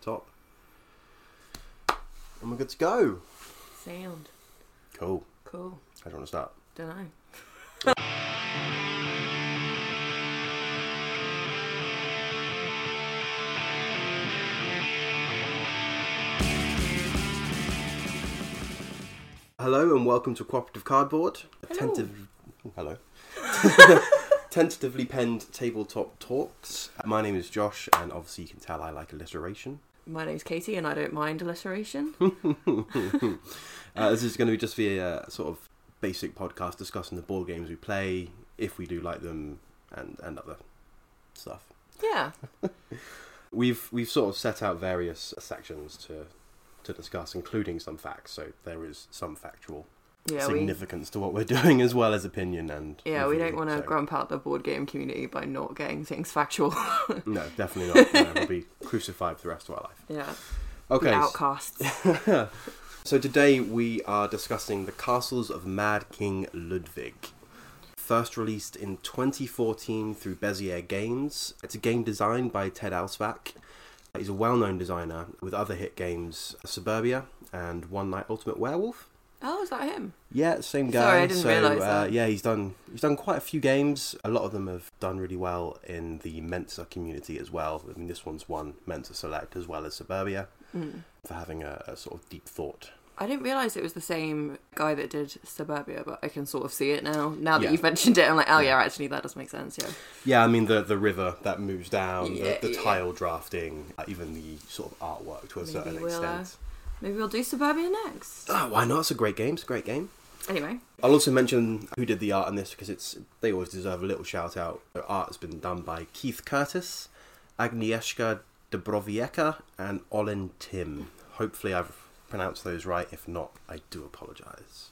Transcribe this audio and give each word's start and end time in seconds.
tabletop. 0.00 0.26
And 2.40 2.50
we're 2.50 2.56
good 2.56 2.70
to 2.70 2.78
go. 2.78 3.18
Sound. 3.84 4.28
Cool. 4.94 5.24
Cool. 5.44 5.78
How 6.02 6.04
do 6.04 6.10
you 6.10 6.16
want 6.16 6.24
to 6.24 6.26
start? 6.26 6.52
Don't 6.74 6.88
know. 6.88 7.06
Hello 19.58 19.94
and 19.94 20.06
welcome 20.06 20.34
to 20.36 20.44
Cooperative 20.44 20.84
Cardboard. 20.84 21.42
a 21.62 21.66
Hello. 21.66 21.78
Tentative, 21.78 22.28
oh, 22.66 22.72
hello. 22.74 24.00
Tentatively 24.50 25.04
penned 25.04 25.52
tabletop 25.52 26.18
talks. 26.18 26.88
My 27.04 27.20
name 27.20 27.36
is 27.36 27.50
Josh, 27.50 27.88
and 27.98 28.10
obviously 28.10 28.44
you 28.44 28.50
can 28.50 28.60
tell 28.60 28.82
I 28.82 28.90
like 28.90 29.12
alliteration. 29.12 29.80
My 30.10 30.24
name's 30.24 30.42
Katie, 30.42 30.76
and 30.76 30.86
I 30.86 30.94
don't 30.94 31.12
mind 31.12 31.42
alliteration. 31.42 32.14
Uh, 33.96 34.10
this 34.10 34.22
is 34.22 34.36
going 34.36 34.46
to 34.46 34.52
be 34.52 34.56
just 34.56 34.76
be 34.76 34.98
a 34.98 35.24
sort 35.28 35.48
of 35.48 35.68
basic 36.00 36.36
podcast 36.36 36.76
discussing 36.78 37.16
the 37.16 37.22
board 37.22 37.48
games 37.48 37.68
we 37.68 37.74
play, 37.74 38.28
if 38.56 38.78
we 38.78 38.86
do 38.86 39.00
like 39.00 39.20
them, 39.20 39.58
and, 39.90 40.16
and 40.22 40.38
other 40.38 40.56
stuff. 41.34 41.64
yeah. 42.02 42.30
We've 43.52 43.88
we've 43.90 44.08
sort 44.08 44.28
of 44.28 44.36
set 44.36 44.62
out 44.62 44.78
various 44.78 45.34
sections 45.40 45.96
to 46.06 46.26
to 46.84 46.92
discuss, 46.92 47.34
including 47.34 47.80
some 47.80 47.96
facts. 47.98 48.30
So 48.30 48.52
there 48.62 48.84
is 48.84 49.08
some 49.10 49.34
factual 49.34 49.86
Yeah. 50.30 50.46
We. 50.46 50.58
significance 50.60 51.10
to 51.10 51.18
what 51.18 51.34
we're 51.34 51.42
doing, 51.58 51.82
as 51.82 51.92
well 51.92 52.14
as 52.14 52.24
opinion 52.24 52.70
and 52.70 53.02
Yeah, 53.04 53.26
we 53.26 53.38
don't 53.38 53.56
want 53.56 53.70
to 53.70 53.78
so- 53.78 53.82
grump 53.82 54.12
out 54.12 54.28
the 54.28 54.38
board 54.38 54.62
game 54.62 54.86
community 54.86 55.26
by 55.26 55.46
not 55.46 55.74
getting 55.74 56.04
things 56.04 56.30
factual. 56.30 56.72
No, 57.26 57.42
definitely 57.56 57.92
not. 58.02 58.14
No, 58.14 58.32
we'll 58.36 58.46
be 58.46 58.66
crucified 58.90 59.36
for 59.36 59.44
the 59.44 59.48
rest 59.50 59.68
of 59.68 59.76
our 59.76 59.82
life. 59.84 60.02
yeah. 60.08 60.34
Okay, 60.90 61.10
The 61.10 61.14
outcasts. 61.14 61.80
so 63.04 63.18
today 63.20 63.60
we 63.60 64.02
are 64.02 64.26
discussing 64.26 64.86
the 64.86 64.92
Castles 64.92 65.48
of 65.48 65.64
Mad 65.64 66.06
King 66.10 66.48
Ludwig. 66.52 67.14
First 67.96 68.36
released 68.36 68.74
in 68.74 68.96
2014 69.04 70.16
through 70.16 70.34
Bezier 70.34 70.86
Games. 70.86 71.54
It's 71.62 71.76
a 71.76 71.78
game 71.78 72.02
designed 72.02 72.52
by 72.52 72.68
Ted 72.68 72.90
Alspach. 72.92 73.52
He's 74.18 74.28
a 74.28 74.34
well 74.34 74.56
known 74.56 74.76
designer 74.78 75.26
with 75.40 75.54
other 75.54 75.76
hit 75.76 75.94
games 75.94 76.56
Suburbia 76.64 77.26
and 77.52 77.84
One 77.84 78.10
Night 78.10 78.26
Ultimate 78.28 78.58
Werewolf. 78.58 79.08
Oh, 79.42 79.62
is 79.62 79.70
that 79.70 79.88
him? 79.88 80.12
Yeah, 80.32 80.60
same 80.60 80.90
guy. 80.90 81.00
Sorry, 81.00 81.20
I 81.22 81.26
didn't 81.26 81.42
so, 81.42 81.48
realise 81.48 81.82
uh, 81.82 82.02
that. 82.04 82.12
Yeah, 82.12 82.26
he's 82.26 82.42
done 82.42 82.74
he's 82.90 83.00
done 83.00 83.16
quite 83.16 83.38
a 83.38 83.40
few 83.40 83.60
games. 83.60 84.14
A 84.24 84.30
lot 84.30 84.42
of 84.44 84.52
them 84.52 84.66
have 84.68 84.90
done 85.00 85.18
really 85.18 85.36
well 85.36 85.78
in 85.86 86.18
the 86.18 86.40
Mensa 86.40 86.84
community 86.86 87.38
as 87.38 87.50
well. 87.50 87.82
I 87.92 87.98
mean, 87.98 88.08
this 88.08 88.24
one's 88.26 88.48
won 88.48 88.74
Mensa 88.86 89.14
Select 89.14 89.56
as 89.56 89.66
well 89.66 89.84
as 89.86 89.94
Suburbia 89.94 90.48
Mm. 90.76 91.00
for 91.26 91.34
having 91.34 91.64
a, 91.64 91.82
a 91.88 91.96
sort 91.96 92.20
of 92.20 92.28
deep 92.28 92.46
thought. 92.48 92.90
I 93.18 93.26
didn't 93.26 93.42
realise 93.42 93.76
it 93.76 93.82
was 93.82 93.92
the 93.94 94.00
same 94.00 94.56
guy 94.76 94.94
that 94.94 95.10
did 95.10 95.36
Suburbia, 95.44 96.04
but 96.06 96.20
I 96.22 96.28
can 96.28 96.46
sort 96.46 96.64
of 96.64 96.72
see 96.72 96.92
it 96.92 97.02
now. 97.04 97.34
Now 97.38 97.58
that 97.58 97.64
Yeah. 97.64 97.70
you've 97.72 97.82
mentioned 97.82 98.16
it, 98.16 98.26
I'm 98.30 98.36
like, 98.36 98.46
oh 98.48 98.60
Yeah. 98.60 98.78
actually, 98.78 99.08
that 99.08 99.22
does 99.24 99.34
make 99.36 99.50
sense. 99.50 99.76
Yeah. 99.78 99.88
Yeah, 100.24 100.44
I 100.44 100.46
mean 100.46 100.66
the 100.66 100.80
the 100.82 100.96
river 100.96 101.34
that 101.42 101.60
moves 101.60 101.88
down, 101.90 102.36
Yeah, 102.36 102.58
the, 102.60 102.68
the 102.68 102.74
yeah. 102.74 102.82
tile 102.82 103.12
drafting, 103.12 103.92
uh, 103.98 104.04
even 104.06 104.32
the 104.34 104.58
sort 104.68 104.92
of 104.92 104.98
artwork 105.00 105.48
to 105.50 105.60
a 105.60 105.64
Maybe 105.64 105.72
certain 105.72 105.96
extent. 106.04 106.56
Maybe 107.00 107.16
we'll 107.16 107.28
do 107.28 107.42
Suburbia 107.42 107.90
next. 108.04 108.48
Oh, 108.50 108.68
why 108.68 108.84
not? 108.84 109.00
It's 109.00 109.10
a 109.10 109.14
great 109.14 109.36
game. 109.36 109.54
It's 109.54 109.62
a 109.62 109.66
great 109.66 109.84
game. 109.84 110.10
Anyway, 110.48 110.78
I'll 111.02 111.12
also 111.12 111.30
mention 111.30 111.88
who 111.96 112.06
did 112.06 112.18
the 112.18 112.32
art 112.32 112.48
on 112.48 112.56
this 112.56 112.70
because 112.70 112.88
it's 112.88 113.16
they 113.40 113.52
always 113.52 113.68
deserve 113.68 114.02
a 114.02 114.06
little 114.06 114.24
shout 114.24 114.56
out. 114.56 114.80
The 114.94 115.06
art 115.06 115.28
has 115.28 115.36
been 115.36 115.60
done 115.60 115.82
by 115.82 116.06
Keith 116.12 116.44
Curtis, 116.44 117.08
Agnieszka 117.58 118.40
Dabrowiecka, 118.72 119.56
and 119.78 120.00
Ollin 120.10 120.50
Timm. 120.58 121.10
Hopefully, 121.32 121.74
I've 121.74 121.94
pronounced 122.28 122.64
those 122.64 122.86
right. 122.86 123.06
If 123.12 123.28
not, 123.28 123.52
I 123.68 123.80
do 123.90 124.04
apologise. 124.04 124.88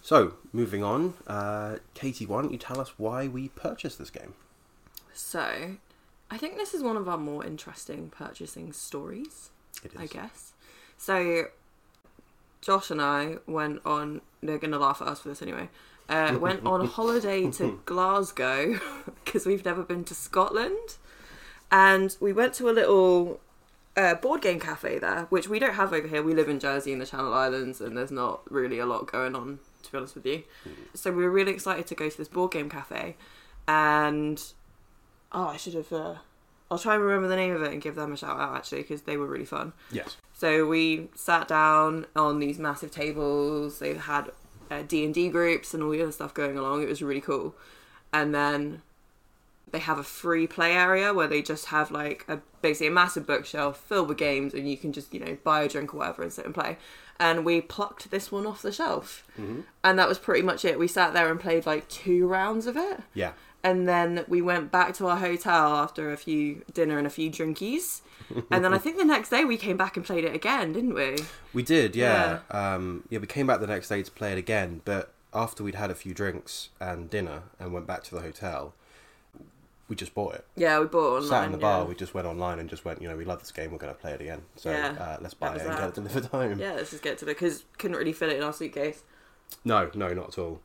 So, 0.00 0.34
moving 0.52 0.82
on, 0.82 1.14
uh, 1.26 1.76
Katie, 1.94 2.26
why 2.26 2.42
don't 2.42 2.52
you 2.52 2.58
tell 2.58 2.80
us 2.80 2.92
why 2.98 3.28
we 3.28 3.48
purchased 3.48 3.98
this 3.98 4.10
game? 4.10 4.34
so 5.14 5.76
I 6.30 6.38
think 6.38 6.56
this 6.56 6.72
is 6.72 6.82
one 6.82 6.96
of 6.96 7.08
our 7.08 7.18
more 7.18 7.44
interesting 7.44 8.10
purchasing 8.10 8.72
stories. 8.72 9.50
It 9.84 9.92
is. 9.94 10.00
I 10.00 10.06
guess. 10.06 10.52
So, 11.02 11.46
Josh 12.60 12.92
and 12.92 13.02
I 13.02 13.38
went 13.48 13.80
on. 13.84 14.20
They're 14.40 14.56
gonna 14.56 14.78
laugh 14.78 15.02
at 15.02 15.08
us 15.08 15.18
for 15.18 15.30
this 15.30 15.42
anyway. 15.42 15.68
Uh, 16.08 16.38
went 16.40 16.64
on 16.64 16.86
holiday 16.98 17.50
to 17.50 17.80
Glasgow 17.86 18.78
because 19.24 19.44
we've 19.44 19.64
never 19.64 19.82
been 19.82 20.04
to 20.04 20.14
Scotland, 20.14 20.98
and 21.72 22.16
we 22.20 22.32
went 22.32 22.54
to 22.54 22.70
a 22.70 22.70
little 22.70 23.40
uh, 23.96 24.14
board 24.14 24.42
game 24.42 24.60
cafe 24.60 25.00
there, 25.00 25.26
which 25.28 25.48
we 25.48 25.58
don't 25.58 25.74
have 25.74 25.92
over 25.92 26.06
here. 26.06 26.22
We 26.22 26.34
live 26.34 26.48
in 26.48 26.60
Jersey 26.60 26.92
in 26.92 27.00
the 27.00 27.06
Channel 27.06 27.34
Islands, 27.34 27.80
and 27.80 27.96
there's 27.96 28.12
not 28.12 28.48
really 28.48 28.78
a 28.78 28.86
lot 28.86 29.10
going 29.10 29.34
on, 29.34 29.58
to 29.82 29.90
be 29.90 29.98
honest 29.98 30.14
with 30.14 30.24
you. 30.24 30.44
So 30.94 31.10
we 31.10 31.24
were 31.24 31.30
really 31.32 31.50
excited 31.50 31.88
to 31.88 31.96
go 31.96 32.10
to 32.10 32.16
this 32.16 32.28
board 32.28 32.52
game 32.52 32.70
cafe, 32.70 33.16
and 33.66 34.40
oh, 35.32 35.48
I 35.48 35.56
should 35.56 35.74
have. 35.74 35.92
Uh, 35.92 36.14
I'll 36.72 36.78
try 36.78 36.94
and 36.94 37.04
remember 37.04 37.28
the 37.28 37.36
name 37.36 37.54
of 37.54 37.62
it 37.62 37.70
and 37.70 37.82
give 37.82 37.96
them 37.96 38.14
a 38.14 38.16
shout 38.16 38.40
out 38.40 38.56
actually 38.56 38.80
because 38.80 39.02
they 39.02 39.18
were 39.18 39.26
really 39.26 39.44
fun. 39.44 39.74
Yes. 39.90 40.16
So 40.32 40.66
we 40.66 41.08
sat 41.14 41.46
down 41.46 42.06
on 42.16 42.38
these 42.38 42.58
massive 42.58 42.90
tables. 42.90 43.78
They 43.78 43.92
had 43.94 44.30
uh, 44.70 44.82
D 44.88 45.04
and 45.04 45.12
D 45.12 45.28
groups 45.28 45.74
and 45.74 45.82
all 45.82 45.90
the 45.90 46.00
other 46.00 46.12
stuff 46.12 46.32
going 46.32 46.56
along. 46.56 46.82
It 46.82 46.88
was 46.88 47.02
really 47.02 47.20
cool. 47.20 47.54
And 48.10 48.34
then 48.34 48.80
they 49.70 49.80
have 49.80 49.98
a 49.98 50.02
free 50.02 50.46
play 50.46 50.72
area 50.72 51.12
where 51.12 51.28
they 51.28 51.42
just 51.42 51.66
have 51.66 51.90
like 51.90 52.24
a 52.26 52.40
basically 52.62 52.86
a 52.86 52.90
massive 52.90 53.26
bookshelf 53.26 53.76
filled 53.78 54.08
with 54.08 54.16
games, 54.16 54.54
and 54.54 54.68
you 54.70 54.78
can 54.78 54.94
just 54.94 55.12
you 55.12 55.20
know 55.20 55.36
buy 55.44 55.62
a 55.64 55.68
drink 55.68 55.92
or 55.92 55.98
whatever 55.98 56.22
and 56.22 56.32
sit 56.32 56.46
and 56.46 56.54
play. 56.54 56.78
And 57.20 57.44
we 57.44 57.60
plucked 57.60 58.10
this 58.10 58.32
one 58.32 58.46
off 58.46 58.62
the 58.62 58.72
shelf, 58.72 59.26
and 59.84 59.98
that 59.98 60.08
was 60.08 60.18
pretty 60.18 60.42
much 60.42 60.64
it. 60.64 60.78
We 60.78 60.88
sat 60.88 61.12
there 61.12 61.30
and 61.30 61.38
played 61.38 61.66
like 61.66 61.86
two 61.88 62.26
rounds 62.26 62.66
of 62.66 62.78
it 62.78 63.00
Yeah. 63.12 63.32
And 63.64 63.88
then 63.88 64.24
we 64.28 64.40
went 64.42 64.70
back 64.72 64.94
to 64.94 65.06
our 65.06 65.16
hotel 65.16 65.74
after 65.76 66.12
a 66.12 66.16
few 66.16 66.62
dinner 66.74 66.98
and 66.98 67.06
a 67.06 67.10
few 67.10 67.30
drinkies 67.30 68.00
and 68.50 68.64
then 68.64 68.72
i 68.74 68.78
think 68.78 68.96
the 68.96 69.04
next 69.04 69.28
day 69.30 69.44
we 69.44 69.56
came 69.56 69.76
back 69.76 69.96
and 69.96 70.04
played 70.06 70.24
it 70.24 70.34
again 70.34 70.72
didn't 70.72 70.94
we 70.94 71.16
We 71.52 71.62
did, 71.62 71.94
yeah. 71.94 72.40
Yeah. 72.52 72.74
Um, 72.74 73.04
yeah, 73.10 73.18
we 73.18 73.26
came 73.26 73.46
back 73.46 73.60
the 73.60 73.66
next 73.66 73.88
day 73.88 74.02
to 74.02 74.10
play 74.10 74.32
it 74.32 74.38
again, 74.38 74.80
but 74.86 75.12
after 75.34 75.62
we'd 75.62 75.74
had 75.74 75.90
a 75.90 75.94
few 75.94 76.14
drinks 76.14 76.70
and 76.80 77.10
dinner 77.10 77.42
and 77.60 77.72
went 77.72 77.86
back 77.86 78.02
to 78.04 78.14
the 78.14 78.22
hotel, 78.22 78.74
we 79.88 79.96
just 79.96 80.14
bought 80.14 80.34
it. 80.34 80.44
yeah 80.56 80.78
we 80.80 80.86
bought 80.86 81.08
it 81.08 81.16
online 81.16 81.28
Sat 81.28 81.44
in 81.44 81.52
the 81.52 81.58
bar, 81.58 81.82
yeah. 81.82 81.88
we 81.88 81.94
just 81.94 82.14
went 82.14 82.26
online 82.26 82.58
and 82.58 82.70
just 82.70 82.84
went, 82.86 83.02
you 83.02 83.08
know, 83.08 83.16
we 83.16 83.24
love 83.26 83.40
this 83.40 83.52
game, 83.52 83.70
we're 83.70 83.78
going 83.78 83.92
to 83.94 84.00
play 84.00 84.12
it 84.12 84.20
again. 84.22 84.42
So 84.56 84.70
Yeah, 84.70 84.96
uh, 84.98 85.18
let's 85.20 85.34
buy 85.34 85.54
it 85.56 85.60
and 85.62 85.70
get 85.76 85.88
it 85.88 85.94
delivered 85.94 86.24
home. 86.26 86.58
yeah 86.58 86.72
let's 86.72 86.90
just 86.90 87.02
get 87.02 87.18
to 87.18 87.24
it 87.26 87.28
because 87.34 87.64
couldn't 87.78 87.96
really 87.98 88.12
fit 88.14 88.30
it 88.30 88.36
in 88.38 88.42
our 88.42 88.52
suitcase 88.52 89.02
No, 89.64 89.90
no, 89.94 90.14
not 90.14 90.28
at 90.28 90.38
all. 90.38 90.60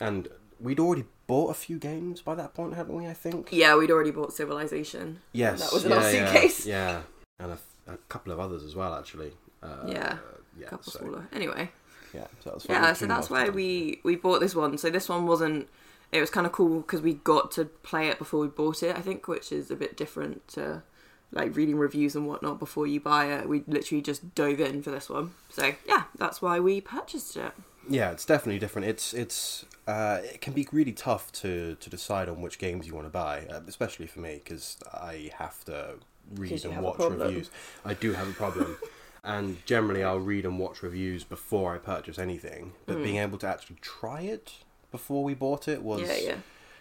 And 0.00 0.28
we'd 0.62 0.80
already 0.80 1.04
bought 1.26 1.50
a 1.50 1.54
few 1.54 1.78
games 1.78 2.20
by 2.22 2.34
that 2.34 2.54
point, 2.54 2.74
hadn't 2.74 2.94
we, 2.94 3.06
I 3.06 3.14
think? 3.14 3.48
yeah 3.50 3.76
we'd 3.76 3.90
already 3.90 4.10
bought 4.10 4.32
civilization 4.32 5.20
Yes. 5.32 5.60
that 5.60 5.72
was 5.72 5.84
in 5.84 5.90
yeah, 5.90 5.96
our 5.96 6.02
yeah, 6.12 6.26
suitcase. 6.32 6.66
Yeah, 6.66 7.02
and 7.38 7.52
a, 7.52 7.58
a 7.92 7.96
couple 8.08 8.32
of 8.32 8.38
others 8.40 8.62
as 8.62 8.74
well, 8.74 8.94
actually. 8.94 9.32
Uh, 9.62 9.84
Yeah, 9.86 10.18
yeah, 10.58 10.66
a 10.66 10.70
couple 10.70 10.92
so, 10.92 10.98
smaller 11.00 11.28
anyway 11.32 11.70
Yeah, 12.14 12.26
so 12.40 12.50
that 12.50 12.54
was 12.54 12.66
yeah 12.68 12.92
so 12.92 13.06
that's 13.06 13.30
why 13.30 13.48
we 13.48 14.00
we 14.04 14.16
bought 14.16 14.40
this 14.40 14.54
one 14.54 14.76
so 14.78 14.90
this 14.90 15.08
one 15.08 15.26
wasn't 15.26 15.68
it 16.10 16.20
was 16.20 16.28
kind 16.30 16.46
of 16.46 16.52
cool 16.52 16.80
because 16.82 17.00
we 17.00 17.14
got 17.14 17.50
to 17.52 17.64
play 17.64 18.08
it 18.08 18.18
before 18.18 18.40
we 18.40 18.48
bought 18.48 18.82
it 18.82 18.94
i 18.96 19.00
think 19.00 19.28
which 19.28 19.50
is 19.52 19.70
a 19.70 19.76
bit 19.76 19.96
different 19.96 20.46
to 20.48 20.82
like 21.30 21.56
reading 21.56 21.76
reviews 21.76 22.14
and 22.14 22.26
whatnot 22.26 22.58
before 22.58 22.86
you 22.86 23.00
buy 23.00 23.26
it 23.32 23.48
we 23.48 23.62
literally 23.66 24.02
just 24.02 24.34
dove 24.34 24.60
in 24.60 24.82
for 24.82 24.90
this 24.90 25.08
one 25.08 25.32
so 25.48 25.72
yeah 25.88 26.02
that's 26.18 26.42
why 26.42 26.60
we 26.60 26.80
purchased 26.80 27.36
it 27.36 27.52
Yeah, 27.88 28.10
it's 28.10 28.24
definitely 28.24 28.58
different. 28.58 28.88
It's 28.88 29.12
it's 29.12 29.64
uh, 29.86 30.20
it 30.22 30.40
can 30.40 30.52
be 30.52 30.66
really 30.72 30.92
tough 30.92 31.32
to 31.32 31.76
to 31.76 31.90
decide 31.90 32.28
on 32.28 32.40
which 32.40 32.58
games 32.58 32.86
you 32.86 32.94
want 32.94 33.06
to 33.06 33.10
buy, 33.10 33.46
uh, 33.50 33.60
especially 33.66 34.06
for 34.06 34.20
me 34.20 34.40
because 34.42 34.76
I 34.92 35.30
have 35.38 35.64
to 35.66 35.94
read 36.34 36.64
and 36.64 36.80
watch 36.82 36.98
reviews. 37.00 37.50
I 37.84 37.94
do 37.94 38.12
have 38.12 38.28
a 38.28 38.32
problem, 38.32 38.76
and 39.24 39.64
generally 39.66 40.04
I'll 40.04 40.20
read 40.20 40.44
and 40.44 40.58
watch 40.58 40.82
reviews 40.82 41.24
before 41.24 41.74
I 41.74 41.78
purchase 41.78 42.18
anything. 42.18 42.72
But 42.86 43.02
being 43.02 43.16
able 43.16 43.38
to 43.38 43.46
actually 43.48 43.76
try 43.80 44.22
it 44.22 44.52
before 44.90 45.24
we 45.24 45.34
bought 45.34 45.68
it 45.68 45.82
was 45.82 46.02
Mm. 46.02 46.06
yeah 46.08 46.16
yeah 46.28 46.36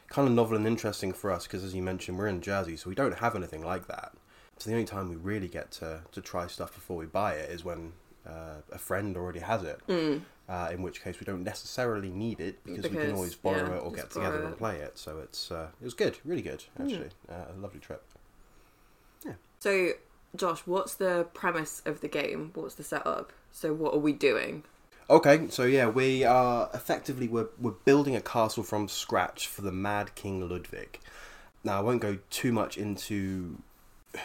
kind 0.09 0.27
of 0.27 0.33
novel 0.33 0.57
and 0.57 0.67
interesting 0.67 1.13
for 1.13 1.31
us 1.31 1.47
because, 1.47 1.63
as 1.63 1.73
you 1.73 1.81
mentioned, 1.81 2.17
we're 2.17 2.27
in 2.27 2.41
Jersey, 2.41 2.75
so 2.75 2.89
we 2.89 2.95
don't 2.95 3.19
have 3.19 3.33
anything 3.33 3.63
like 3.63 3.87
that. 3.87 4.11
So 4.57 4.69
the 4.69 4.75
only 4.75 4.85
time 4.85 5.07
we 5.09 5.15
really 5.15 5.47
get 5.47 5.71
to, 5.79 6.01
to 6.11 6.21
try 6.21 6.47
stuff 6.47 6.73
before 6.75 6.97
we 6.97 7.05
buy 7.05 7.35
it 7.35 7.49
is 7.49 7.63
when 7.63 7.93
uh, 8.27 8.59
a 8.73 8.77
friend 8.77 9.15
already 9.15 9.39
has 9.39 9.63
it. 9.63 9.79
Mm. 9.87 10.21
Uh, 10.51 10.69
in 10.73 10.81
which 10.81 11.01
case, 11.01 11.17
we 11.17 11.23
don't 11.23 11.43
necessarily 11.43 12.09
need 12.09 12.41
it 12.41 12.61
because, 12.65 12.89
we 12.89 12.97
can 12.97 13.13
always 13.13 13.35
borrow 13.35 13.69
yeah, 13.69 13.77
it 13.77 13.83
or 13.83 13.91
get 13.93 14.09
together 14.11 14.39
borrow 14.39 14.47
and 14.47 14.57
play 14.57 14.77
it. 14.79 14.97
So 14.97 15.19
it's 15.19 15.49
uh, 15.49 15.69
it 15.79 15.85
was 15.85 15.93
good, 15.93 16.17
really 16.25 16.41
good 16.41 16.65
Hmm. 16.75 16.83
actually. 16.83 17.09
Uh, 17.29 17.45
a 17.55 17.57
lovely 17.57 17.79
trip. 17.79 18.03
Yeah. 19.25 19.33
So 19.59 19.91
josh 20.35 20.61
what's 20.65 20.95
the 20.95 21.27
premise 21.33 21.81
of 21.85 21.99
the 21.99 22.07
game 22.07 22.51
what's 22.53 22.75
the 22.75 22.83
setup 22.85 23.33
so 23.51 23.73
what 23.73 23.93
are 23.93 23.99
we 23.99 24.13
doing 24.13 24.63
Okay, 25.09 25.49
so 25.49 25.63
yeah, 25.63 25.89
we 25.89 26.23
are 26.23 26.69
effectively 26.73 27.27
we're 27.27 27.49
we're 27.59 27.71
building 27.71 28.15
a 28.15 28.21
castle 28.21 28.63
from 28.63 28.87
scratch 28.87 29.45
for 29.45 29.61
the 29.61 29.71
Mad 29.71 30.15
King 30.15 30.47
Ludwig. 30.47 31.01
Now 31.65 31.79
I 31.79 31.81
won't 31.81 32.01
go 32.01 32.19
too 32.29 32.53
much 32.53 32.77
into 32.77 33.61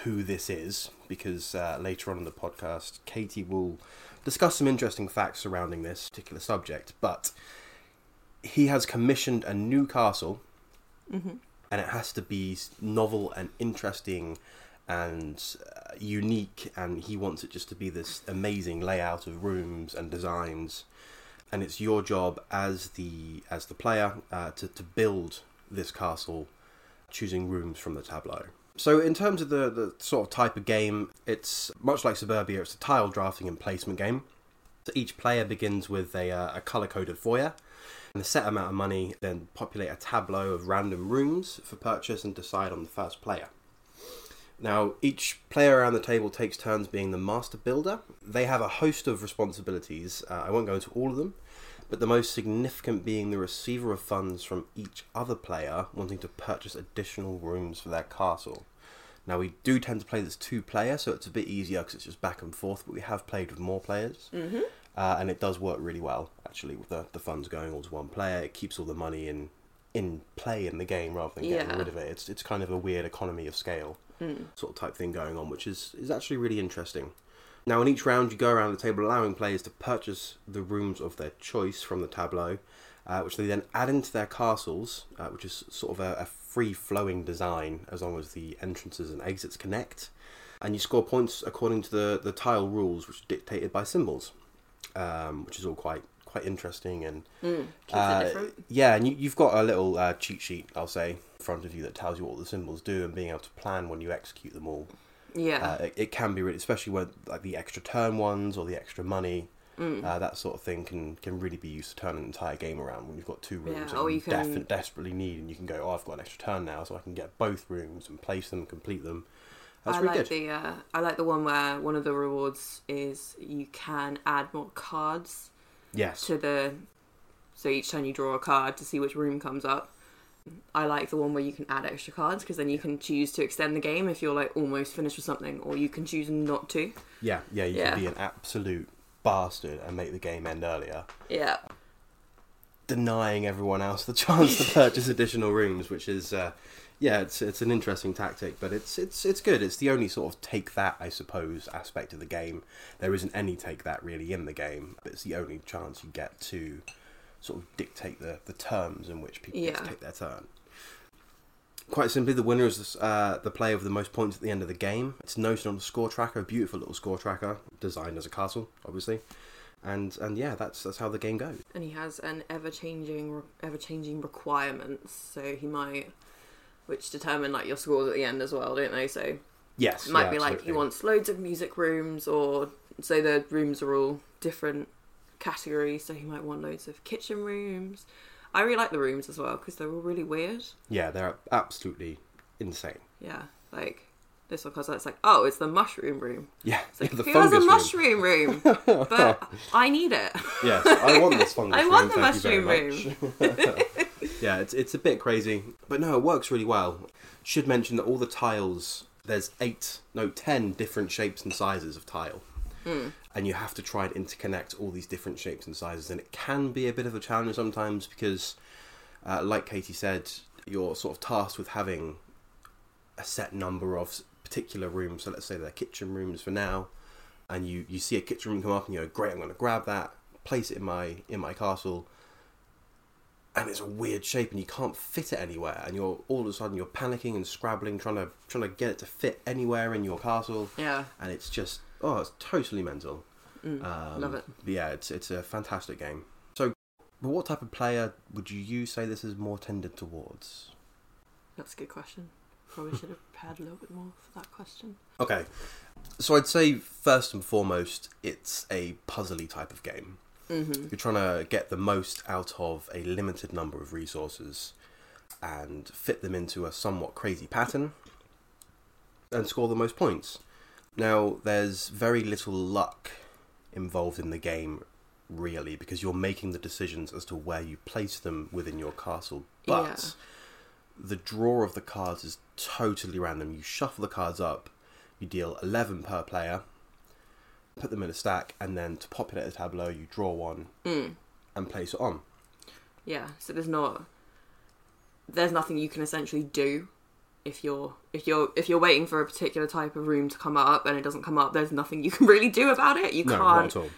who 0.03 0.23
this 0.23 0.50
is 0.50 0.91
because 1.09 1.55
uh, 1.55 1.79
later 1.81 2.11
on 2.11 2.19
in 2.19 2.25
the 2.25 2.31
podcast, 2.33 2.99
Katie 3.05 3.43
will 3.44 3.79
discuss 4.25 4.56
some 4.56 4.67
interesting 4.67 5.06
facts 5.09 5.41
surrounding 5.41 5.83
this 5.83 6.09
particular 6.09 6.41
subject. 6.41 6.93
But 7.00 7.31
he 8.43 8.67
has 8.67 8.87
commissioned 8.87 9.44
a 9.44 9.55
new 9.55 9.87
castle, 9.87 10.41
Mhm. 11.12 11.38
and 11.71 11.81
it 11.81 11.88
has 11.88 12.12
to 12.15 12.23
be 12.23 12.59
novel 12.81 13.33
and 13.33 13.50
interesting 13.59 14.38
and 14.88 15.43
uh, 15.77 15.93
unique. 15.99 16.73
And 16.77 17.03
he 17.05 17.17
wants 17.17 17.44
it 17.44 17.50
just 17.50 17.69
to 17.69 17.75
be 17.77 17.88
this 17.91 18.23
amazing 18.27 18.81
layout 18.81 19.27
of 19.27 19.44
rooms 19.44 19.94
and 19.94 20.11
designs. 20.11 20.85
And 21.53 21.62
it's 21.62 21.81
your 21.81 22.03
job 22.03 22.41
as 22.50 22.88
the 22.91 23.44
as 23.50 23.67
the 23.67 23.75
player 23.75 24.15
uh, 24.33 24.50
to 24.53 24.67
to 24.67 24.83
build 24.83 25.41
this 25.71 25.93
castle, 25.93 26.49
choosing 27.11 27.49
rooms 27.49 27.79
from 27.79 27.94
the 27.94 28.03
tableau. 28.03 28.47
So, 28.78 29.00
in 29.00 29.14
terms 29.14 29.40
of 29.40 29.49
the, 29.49 29.70
the 29.70 29.94
sort 29.99 30.26
of 30.26 30.31
type 30.31 30.56
of 30.56 30.64
game, 30.64 31.11
it's 31.26 31.70
much 31.81 32.05
like 32.05 32.17
Suburbia, 32.17 32.61
it's 32.61 32.75
a 32.75 32.78
tile 32.78 33.08
drafting 33.08 33.49
and 33.49 33.58
placement 33.58 33.99
game. 33.99 34.23
So, 34.84 34.93
each 34.94 35.17
player 35.17 35.44
begins 35.44 35.88
with 35.88 36.14
a, 36.14 36.31
uh, 36.31 36.56
a 36.56 36.61
color 36.61 36.87
coded 36.87 37.19
foyer 37.19 37.55
and 38.12 38.20
a 38.20 38.25
set 38.25 38.46
amount 38.46 38.69
of 38.69 38.75
money, 38.75 39.14
then 39.20 39.49
populate 39.55 39.90
a 39.90 39.96
tableau 39.96 40.50
of 40.50 40.69
random 40.69 41.08
rooms 41.08 41.61
for 41.64 41.76
purchase 41.76 42.25
and 42.25 42.34
decide 42.34 42.73
on 42.73 42.82
the 42.82 42.88
first 42.88 43.20
player. 43.20 43.49
Now, 44.58 44.94
each 45.02 45.40
player 45.50 45.78
around 45.78 45.93
the 45.93 46.00
table 46.00 46.31
takes 46.31 46.56
turns 46.56 46.88
being 46.88 47.11
the 47.11 47.19
master 47.19 47.58
builder. 47.58 48.00
They 48.23 48.46
have 48.46 48.62
a 48.62 48.69
host 48.69 49.06
of 49.06 49.23
responsibilities. 49.23 50.25
Uh, 50.31 50.44
I 50.46 50.50
won't 50.50 50.67
go 50.67 50.75
into 50.75 50.90
all 50.90 51.11
of 51.11 51.17
them, 51.17 51.34
but 51.88 52.00
the 52.00 52.06
most 52.06 52.33
significant 52.33 53.05
being 53.05 53.31
the 53.31 53.38
receiver 53.38 53.93
of 53.93 54.00
funds 54.00 54.43
from 54.44 54.65
each 54.75 55.05
other 55.15 55.35
player 55.35 55.87
wanting 55.94 56.19
to 56.19 56.29
purchase 56.29 56.75
additional 56.75 57.38
rooms 57.38 57.81
for 57.81 57.88
their 57.88 58.03
castle. 58.05 58.65
Now, 59.27 59.38
we 59.38 59.55
do 59.65 59.81
tend 59.81 60.00
to 60.00 60.06
play 60.06 60.21
this 60.21 60.37
two 60.37 60.62
player, 60.62 60.99
so 60.99 61.12
it's 61.12 61.27
a 61.27 61.31
bit 61.31 61.49
easier 61.49 61.81
because 61.81 61.94
it's 61.94 62.05
just 62.05 62.21
back 62.21 62.43
and 62.43 62.55
forth, 62.55 62.85
but 62.87 62.94
we 62.94 63.00
have 63.00 63.27
played 63.27 63.50
with 63.50 63.59
more 63.59 63.81
players. 63.81 64.31
Mm-hmm. 64.33 64.61
Uh, 64.97 65.17
and 65.19 65.31
it 65.31 65.41
does 65.41 65.59
work 65.59 65.79
really 65.81 66.00
well, 66.00 66.31
actually, 66.47 66.75
with 66.77 66.88
the, 66.88 67.06
the 67.12 67.19
funds 67.19 67.49
going 67.49 67.73
all 67.73 67.83
to 67.83 67.93
one 67.93 68.09
player. 68.09 68.38
It 68.43 68.55
keeps 68.55 68.79
all 68.79 68.87
the 68.87 68.94
money 68.94 69.29
in 69.29 69.50
in 69.94 70.21
play 70.37 70.67
in 70.67 70.77
the 70.79 70.85
game 70.85 71.15
rather 71.15 71.33
than 71.35 71.44
getting 71.49 71.71
Yeah. 71.71 71.77
rid 71.79 71.88
of 71.88 71.97
it. 71.97 72.06
It's, 72.11 72.29
it's 72.29 72.43
kind 72.43 72.62
of 72.62 72.71
a 72.71 72.77
weird 72.77 73.05
economy 73.06 73.47
of 73.47 73.56
scale 73.56 73.97
Mm. 74.21 74.47
sort 74.55 74.71
of 74.73 74.77
type 74.79 74.94
thing 74.94 75.11
going 75.12 75.37
on, 75.38 75.49
which 75.50 75.67
is, 75.67 75.94
is 75.99 76.11
actually 76.11 76.37
really 76.38 76.59
interesting. 76.61 77.11
Now, 77.68 77.82
in 77.82 77.88
each 77.88 78.06
round, 78.06 78.30
you 78.30 78.38
go 78.38 78.50
around 78.50 78.70
the 78.72 78.80
table 78.80 79.04
allowing 79.04 79.34
players 79.34 79.60
to 79.62 79.70
purchase 79.70 80.36
the 80.46 80.62
rooms 80.62 81.00
of 81.00 81.16
their 81.16 81.32
choice 81.40 81.82
from 81.82 82.00
the 82.00 82.06
tableau, 82.06 82.58
uh, 83.06 83.22
which 83.22 83.36
they 83.36 83.46
then 83.46 83.62
add 83.74 83.88
into 83.88 84.12
their 84.12 84.26
castles, 84.26 85.06
uh, 85.18 85.26
which 85.26 85.44
is 85.44 85.64
sort 85.68 85.98
of 85.98 86.00
a, 86.00 86.14
a 86.14 86.26
free 86.26 86.72
flowing 86.72 87.24
design 87.24 87.80
as 87.90 88.02
long 88.02 88.18
as 88.20 88.32
the 88.32 88.56
entrances 88.62 89.10
and 89.10 89.20
exits 89.22 89.56
connect. 89.56 90.10
And 90.62 90.74
you 90.74 90.78
score 90.78 91.04
points 91.04 91.42
according 91.44 91.82
to 91.82 91.90
the, 91.90 92.20
the 92.22 92.32
tile 92.32 92.68
rules, 92.68 93.08
which 93.08 93.22
are 93.22 93.26
dictated 93.28 93.72
by 93.72 93.82
symbols, 93.82 94.30
um, 94.94 95.44
which 95.44 95.58
is 95.58 95.66
all 95.66 95.74
quite 95.74 96.02
quite 96.24 96.44
interesting 96.44 97.04
and 97.04 97.22
Mm. 97.42 97.66
Uh, 97.92 98.50
yeah, 98.68 98.94
and 98.94 99.06
you, 99.06 99.14
you've 99.16 99.36
got 99.36 99.54
a 99.54 99.62
little 99.62 99.96
uh, 99.96 100.12
cheat 100.14 100.40
sheet, 100.40 100.68
I'll 100.74 100.86
say, 100.86 101.10
in 101.10 101.18
front 101.38 101.64
of 101.64 101.74
you 101.74 101.82
that 101.82 101.94
tells 101.94 102.18
you 102.18 102.24
what 102.24 102.38
the 102.38 102.46
symbols 102.46 102.82
do 102.82 103.04
and 103.04 103.14
being 103.14 103.28
able 103.28 103.38
to 103.40 103.50
plan 103.50 103.88
when 103.88 104.00
you 104.00 104.12
execute 104.12 104.52
them 104.52 104.66
all. 104.66 104.86
Yeah. 105.37 105.65
Uh, 105.81 105.85
it, 105.85 105.93
it 105.97 106.11
can 106.12 106.35
be 106.35 106.43
really, 106.43 106.56
especially 106.56 106.93
when 106.93 107.11
like 107.27 107.43
the 107.43 107.56
extra 107.56 107.83
turn 107.83 108.19
ones 108.19 108.56
or 108.56 108.65
the 108.67 108.77
extra 108.77 109.05
money, 109.05 109.49
Mm. 109.79 110.03
uh, 110.05 110.19
that 110.19 110.38
sort 110.38 110.55
of 110.55 110.62
thing 110.62 110.87
can 110.87 111.17
can 111.17 111.38
really 111.38 111.59
be 111.59 111.69
used 111.69 111.91
to 111.91 111.97
turn 111.97 112.17
an 112.17 112.25
entire 112.25 112.56
game 112.56 112.81
around 112.81 113.06
when 113.09 113.19
you've 113.19 113.27
got 113.27 113.43
two 113.43 113.59
rooms 113.59 113.77
Yeah, 113.93 114.03
that 114.03 114.11
you, 114.11 114.21
can- 114.23 114.53
defi- 114.55 114.65
desperately 114.65 115.12
need, 115.12 115.38
and 115.38 115.50
you 115.50 115.55
can 115.55 115.67
go, 115.67 115.83
oh, 115.85 115.91
I've 115.91 116.05
got 116.06 116.15
an 116.15 116.21
extra 116.21 116.38
turn 116.38 116.65
now, 116.65 116.83
so 116.83 116.97
I 116.97 117.00
can 117.00 117.12
get 117.12 117.37
both 117.37 117.67
rooms 117.69 118.09
and 118.09 118.19
place 118.23 118.49
them, 118.49 118.65
complete 118.65 119.05
them. 119.05 119.27
That's 119.85 119.99
I 119.99 120.00
really 120.00 120.17
like 120.19 120.29
good. 120.31 120.47
the 120.47 120.50
uh, 120.50 120.73
I 120.94 121.00
like 121.00 121.19
the 121.19 121.25
one 121.25 121.44
where 121.44 121.79
one 121.79 121.94
of 121.94 122.05
the 122.05 122.15
rewards 122.15 122.81
is 122.88 123.37
you 123.38 123.67
can 123.67 124.19
add 124.25 124.47
more 124.55 124.71
cards 124.75 125.50
Yes. 125.93 126.23
to 126.27 126.38
the 126.38 126.73
so 127.55 127.69
each 127.69 127.91
time 127.91 128.06
you 128.06 128.15
draw 128.15 128.33
a 128.35 128.38
card 128.38 128.79
to 128.79 128.85
see 128.87 128.99
which 128.99 129.15
room 129.15 129.38
comes 129.38 129.67
up. 129.67 129.93
I 130.75 130.87
like 130.87 131.10
the 131.10 131.16
one 131.16 131.32
where 131.34 131.43
you 131.43 131.52
can 131.52 131.66
add 131.69 131.87
extra 131.87 132.12
cards 132.12 132.43
because 132.43 132.56
then 132.56 132.69
you 132.69 132.78
can 132.78 132.98
choose 132.98 133.32
to 133.32 133.43
extend 133.43 133.75
the 133.75 133.81
game 133.81 134.08
if 134.08 134.20
you're 134.22 134.34
like 134.34 134.56
almost 134.56 134.94
finished 134.94 135.16
with 135.16 135.25
something, 135.25 135.60
or 135.60 135.76
you 135.76 135.88
can 135.88 136.04
choose 136.04 136.28
not 136.31 136.69
to. 136.70 136.93
Yeah, 137.22 137.40
yeah, 137.52 137.64
you 137.64 137.78
Yeah. 137.78 137.90
can 137.93 138.00
be 138.00 138.06
an 138.06 138.16
absolute 138.19 138.88
bastard 139.22 139.81
and 139.87 139.96
make 139.96 140.12
the 140.12 140.19
game 140.19 140.46
end 140.46 140.62
earlier. 140.64 141.04
Yeah, 141.28 141.56
denying 142.87 143.46
everyone 143.46 143.82
else 143.82 144.04
the 144.04 144.12
chance 144.12 144.58
to 144.58 144.64
purchase 144.75 145.08
additional 145.08 145.52
rooms, 145.52 145.90
which 145.90 146.08
is, 146.08 146.32
uh, 146.32 146.52
yeah, 146.99 147.20
it's 147.20 147.42
it's 147.42 147.60
an 147.60 147.70
interesting 147.70 148.14
tactic, 148.14 148.58
but 148.60 148.72
it's 148.72 148.99
it's 148.99 149.25
it's 149.25 149.40
good. 149.40 149.62
It's 149.62 149.76
the 149.76 149.90
only 149.90 150.08
sort 150.08 150.34
of 150.34 150.40
take 150.40 150.75
that, 150.75 150.96
I 151.00 151.08
suppose, 151.08 151.69
aspect 151.75 152.12
of 152.12 152.20
the 152.20 152.26
game. 152.26 152.62
There 153.00 153.14
isn't 153.14 153.32
any 153.34 153.56
take 153.56 153.82
that 153.84 154.02
really 154.02 154.32
in 154.32 154.44
the 154.44 154.52
game, 154.52 154.96
but 155.02 155.12
it's 155.12 155.22
the 155.25 155.34
only 155.34 155.60
chance 155.66 156.02
you 156.04 156.10
get 156.10 156.40
to 156.42 156.81
sort 157.46 157.60
of 157.60 157.76
dictate 157.76 158.20
the 158.20 158.38
the 158.46 158.52
terms 158.52 159.08
in 159.08 159.20
which 159.20 159.43
people 159.43 159.60
Yeah. 159.60 159.78
take 159.81 160.00
their 160.00 160.12
turn. 160.12 160.46
Quite 161.90 162.10
simply, 162.10 162.32
the 162.32 162.43
winner 162.43 162.66
is 162.66 162.96
uh, 163.00 163.38
the 163.44 163.50
player 163.50 163.76
with 163.76 163.84
the 163.84 163.90
most 163.90 164.12
points 164.12 164.37
at 164.37 164.43
the 164.43 164.50
end 164.50 164.60
of 164.60 164.66
the 164.66 164.75
game. 164.75 165.14
It's 165.20 165.38
noted 165.38 165.69
on 165.69 165.76
the 165.76 165.81
score 165.81 166.08
tracker, 166.08 166.40
a 166.40 166.43
beautiful 166.43 166.81
little 166.81 166.94
score 166.94 167.16
tracker, 167.16 167.58
designed 167.78 168.19
as 168.19 168.26
a 168.26 168.31
castle, 168.31 168.69
obviously. 168.84 169.20
And 169.84 170.19
and 170.20 170.37
yeah, 170.37 170.56
that's 170.56 170.82
that's 170.82 170.96
how 170.98 171.08
the 171.08 171.19
game 171.19 171.37
goes. 171.37 171.60
and 171.75 171.84
he 171.84 171.90
has 171.90 172.19
an 172.19 172.43
ever 172.50 172.70
changing 172.70 173.43
ever 173.62 173.76
changing 173.76 174.20
requirements, 174.20 175.12
so 175.12 175.54
he 175.54 175.66
might 175.69 176.10
which 176.87 177.10
determine 177.10 177.52
like 177.52 177.66
your 177.66 177.76
scores 177.76 178.08
at 178.08 178.14
the 178.14 178.25
end 178.25 178.42
as 178.42 178.52
well, 178.52 178.75
don't 178.75 178.92
they? 178.92 179.06
So 179.06 179.38
Yes, 179.78 180.06
It 180.06 180.12
might 180.12 180.25
yeah, 180.25 180.31
be 180.31 180.38
like 180.38 180.62
he 180.62 180.72
wants 180.72 181.04
loads 181.04 181.28
of 181.28 181.38
music 181.38 181.76
rooms, 181.76 182.26
or 182.26 182.70
so 183.00 183.20
the 183.20 183.44
rooms 183.50 183.81
are 183.82 183.94
all 183.94 184.20
different 184.40 184.88
categories. 185.50 186.04
So 186.04 186.14
he 186.14 186.25
might 186.25 186.43
want 186.44 186.62
loads 186.62 186.88
of 186.88 187.02
kitchen 187.04 187.44
rooms. 187.44 188.06
I 188.54 188.62
really 188.62 188.76
like 188.76 188.90
the 188.90 188.98
rooms 188.98 189.28
as 189.28 189.38
well 189.38 189.56
because 189.56 189.76
they're 189.76 189.90
all 189.90 190.00
really 190.00 190.25
weird. 190.25 190.64
Yeah, 190.88 191.10
they're 191.10 191.37
absolutely 191.52 192.19
insane. 192.58 192.98
Yeah, 193.20 193.43
like 193.72 194.06
this 194.48 194.64
one 194.64 194.72
because 194.72 194.88
it's 194.88 195.04
like, 195.04 195.19
oh, 195.25 195.44
it's 195.44 195.58
the 195.58 195.66
mushroom 195.66 196.20
room. 196.20 196.48
Yeah, 196.64 196.81
It's 196.88 197.00
like, 197.00 197.10
the 197.16 197.22
who 197.25 197.32
has 197.32 197.52
a 197.52 197.58
room. 197.58 197.66
mushroom 197.66 198.20
room? 198.22 198.60
but 198.87 199.52
I 199.75 199.88
need 199.90 200.12
it. 200.12 200.32
Yes, 200.64 200.87
I 200.87 201.19
want 201.19 201.37
this 201.38 201.52
fungus 201.52 201.78
I 201.81 201.82
room. 201.82 201.92
want 201.92 202.14
the 202.14 202.20
thank 202.20 202.44
you 202.44 202.62
very 202.62 202.90
mushroom 202.92 203.16
much. 203.40 204.31
yeah, 204.40 204.58
it's 204.58 204.72
it's 204.75 204.94
a 204.94 204.99
bit 204.99 205.19
crazy, 205.20 205.62
but 205.88 206.00
no, 206.00 206.14
it 206.16 206.22
works 206.22 206.50
really 206.50 206.64
well. 206.64 207.08
Should 207.42 207.66
mention 207.66 207.96
that 207.96 208.04
all 208.04 208.19
the 208.19 208.26
tiles 208.26 209.04
there's 209.25 209.50
eight, 209.60 209.99
no, 210.14 210.28
ten 210.31 210.72
different 210.72 211.10
shapes 211.10 211.42
and 211.42 211.52
sizes 211.52 211.96
of 211.96 212.06
tile. 212.06 212.40
Hmm. 212.87 213.09
And 213.35 213.49
you 213.49 213.55
have 213.55 213.75
to 213.75 213.83
try 213.83 214.07
and 214.07 214.14
interconnect 214.14 214.81
all 214.81 214.93
these 214.93 215.07
different 215.07 215.40
shapes 215.40 215.66
and 215.66 215.75
sizes, 215.75 216.09
and 216.09 216.21
it 216.21 216.31
can 216.31 216.71
be 216.71 216.87
a 216.87 216.93
bit 216.93 217.05
of 217.05 217.16
a 217.16 217.21
challenge 217.21 217.57
sometimes 217.57 218.07
because, 218.07 218.55
uh, 219.26 219.43
like 219.43 219.66
Katie 219.66 219.93
said, 219.93 220.31
you're 220.66 220.95
sort 220.95 221.16
of 221.16 221.21
tasked 221.21 221.59
with 221.59 221.69
having 221.69 222.16
a 223.19 223.25
set 223.25 223.52
number 223.52 223.99
of 223.99 224.21
particular 224.45 224.88
rooms. 224.88 225.25
So 225.25 225.33
let's 225.33 225.47
say 225.47 225.57
they're 225.57 225.73
kitchen 225.73 226.14
rooms 226.14 226.43
for 226.43 226.52
now, 226.52 226.87
and 227.50 227.66
you 227.69 227.87
you 227.88 227.99
see 227.99 228.16
a 228.16 228.21
kitchen 228.21 228.52
room 228.52 228.62
come 228.62 228.71
up, 228.71 228.87
and 228.87 228.95
you 228.95 229.00
go, 229.00 229.09
"Great, 229.09 229.33
I'm 229.33 229.38
going 229.38 229.49
to 229.49 229.57
grab 229.57 229.85
that, 229.87 230.14
place 230.45 230.71
it 230.71 230.76
in 230.76 230.85
my 230.85 231.16
in 231.28 231.40
my 231.40 231.55
castle." 231.55 232.07
And 233.56 233.70
it's 233.70 233.80
a 233.80 233.86
weird 233.86 234.22
shape, 234.25 234.50
and 234.50 234.60
you 234.60 234.66
can't 234.66 234.94
fit 234.94 235.32
it 235.32 235.40
anywhere. 235.40 235.82
And 235.86 235.96
you're 235.96 236.20
all 236.28 236.42
of 236.42 236.46
a 236.46 236.52
sudden 236.52 236.76
you're 236.76 236.84
panicking 236.86 237.34
and 237.36 237.46
scrabbling, 237.46 237.98
trying 237.98 238.16
to 238.16 238.28
trying 238.48 238.62
to 238.62 238.68
get 238.68 238.90
it 238.90 238.98
to 238.98 239.06
fit 239.06 239.40
anywhere 239.46 239.94
in 239.94 240.04
your 240.04 240.18
castle, 240.18 240.68
Yeah, 240.76 241.04
and 241.20 241.32
it's 241.32 241.48
just 241.48 241.80
oh, 242.02 242.18
it's 242.18 242.32
totally 242.38 242.82
mental. 242.82 243.25
mm, 243.64 243.82
Um, 243.82 244.20
love 244.20 244.34
it. 244.34 244.44
yeah, 244.66 244.88
it's 244.90 245.10
it's 245.10 245.30
a 245.30 245.42
fantastic 245.42 245.98
game. 245.98 246.26
So, 246.54 246.75
but 247.22 247.30
what 247.30 247.46
type 247.46 247.62
of 247.62 247.70
player 247.70 248.12
would 248.32 248.50
you 248.50 248.60
you 248.60 248.84
say 248.84 249.06
this 249.06 249.25
is 249.25 249.36
more 249.36 249.58
tended 249.58 249.96
towards? 249.96 250.72
That's 251.56 251.72
a 251.72 251.76
good 251.76 251.88
question. 251.88 252.28
Probably 252.68 252.98
should 252.98 253.08
have 253.08 253.32
prepared 253.32 253.58
a 253.60 253.62
little 253.62 253.78
bit 253.78 253.90
more 253.90 254.12
for 254.20 254.38
that 254.38 254.52
question. 254.52 254.96
Okay, 255.18 255.46
so 256.18 256.36
I'd 256.36 256.46
say 256.46 256.75
first 256.75 257.32
and 257.32 257.42
foremost, 257.42 258.10
it's 258.22 258.66
a 258.70 258.96
puzzly 259.08 259.48
type 259.48 259.72
of 259.72 259.82
game. 259.82 260.18
Mm-hmm. 260.50 260.88
You're 260.91 260.99
trying 260.99 261.15
to 261.15 261.45
get 261.45 261.71
the 261.71 261.76
most 261.76 262.23
out 262.29 262.53
of 262.59 262.88
a 262.95 263.03
limited 263.03 263.53
number 263.53 263.81
of 263.81 263.93
resources 263.93 264.73
and 265.43 265.88
fit 265.88 266.23
them 266.23 266.35
into 266.35 266.67
a 266.67 266.73
somewhat 266.73 267.15
crazy 267.15 267.47
pattern 267.47 267.93
and 269.33 269.47
score 269.47 269.69
the 269.69 269.75
most 269.75 269.97
points. 269.97 270.38
Now, 270.97 271.38
there's 271.45 271.88
very 271.88 272.23
little 272.23 272.55
luck 272.55 273.11
involved 273.73 274.19
in 274.19 274.31
the 274.31 274.38
game, 274.38 274.85
really, 275.29 275.76
because 275.76 276.03
you're 276.03 276.15
making 276.15 276.53
the 276.53 276.59
decisions 276.59 277.12
as 277.12 277.25
to 277.26 277.37
where 277.37 277.61
you 277.61 277.76
place 277.85 278.19
them 278.19 278.49
within 278.50 278.79
your 278.79 278.93
castle. 278.93 279.45
But 279.67 280.15
the 280.99 281.17
draw 281.17 281.62
of 281.62 281.75
the 281.75 281.81
cards 281.81 282.25
is 282.25 282.38
totally 282.57 283.19
random. 283.19 283.53
You 283.53 283.62
shuffle 283.62 284.03
the 284.03 284.09
cards 284.09 284.41
up, 284.41 284.71
you 285.19 285.26
deal 285.26 285.59
11 285.62 286.05
per 286.05 286.23
player, 286.23 286.62
put 287.78 287.90
them 287.90 288.02
in 288.02 288.11
a 288.11 288.14
stack, 288.14 288.54
and 288.61 288.76
then 288.76 288.97
to 288.97 289.09
populate 289.09 289.45
the 289.47 289.52
tableau, 289.52 289.88
you 289.88 290.06
draw 290.11 290.33
one 290.33 290.66
Mm. 290.85 291.14
and 291.54 291.68
place 291.71 291.95
it 291.95 292.00
on. 292.00 292.21
Yeah, 293.04 293.28
so 293.38 293.52
there's 293.52 293.68
not 293.68 294.04
there's 295.28 295.52
nothing 295.52 295.76
you 295.76 295.88
can 295.88 296.02
essentially 296.02 296.42
do 296.45 296.87
if 297.45 297.62
you're 297.64 297.95
if 298.12 298.26
you're 298.26 298.49
if 298.56 298.68
you're 298.68 298.78
waiting 298.78 299.06
for 299.06 299.21
a 299.21 299.26
particular 299.26 299.66
type 299.66 299.97
of 299.97 300.06
room 300.06 300.28
to 300.28 300.38
come 300.38 300.56
up 300.56 300.87
and 300.87 300.97
it 300.99 301.02
doesn't 301.02 301.23
come 301.23 301.38
up, 301.38 301.52
there's 301.52 301.73
nothing 301.73 302.02
you 302.04 302.11
can 302.16 302.26
really 302.26 302.49
do 302.49 302.71
about 302.71 302.97
it. 302.97 303.12
You 303.12 303.25
No, 303.25 303.37
can't 303.38 303.66
at 303.66 303.76
all. 303.76 303.90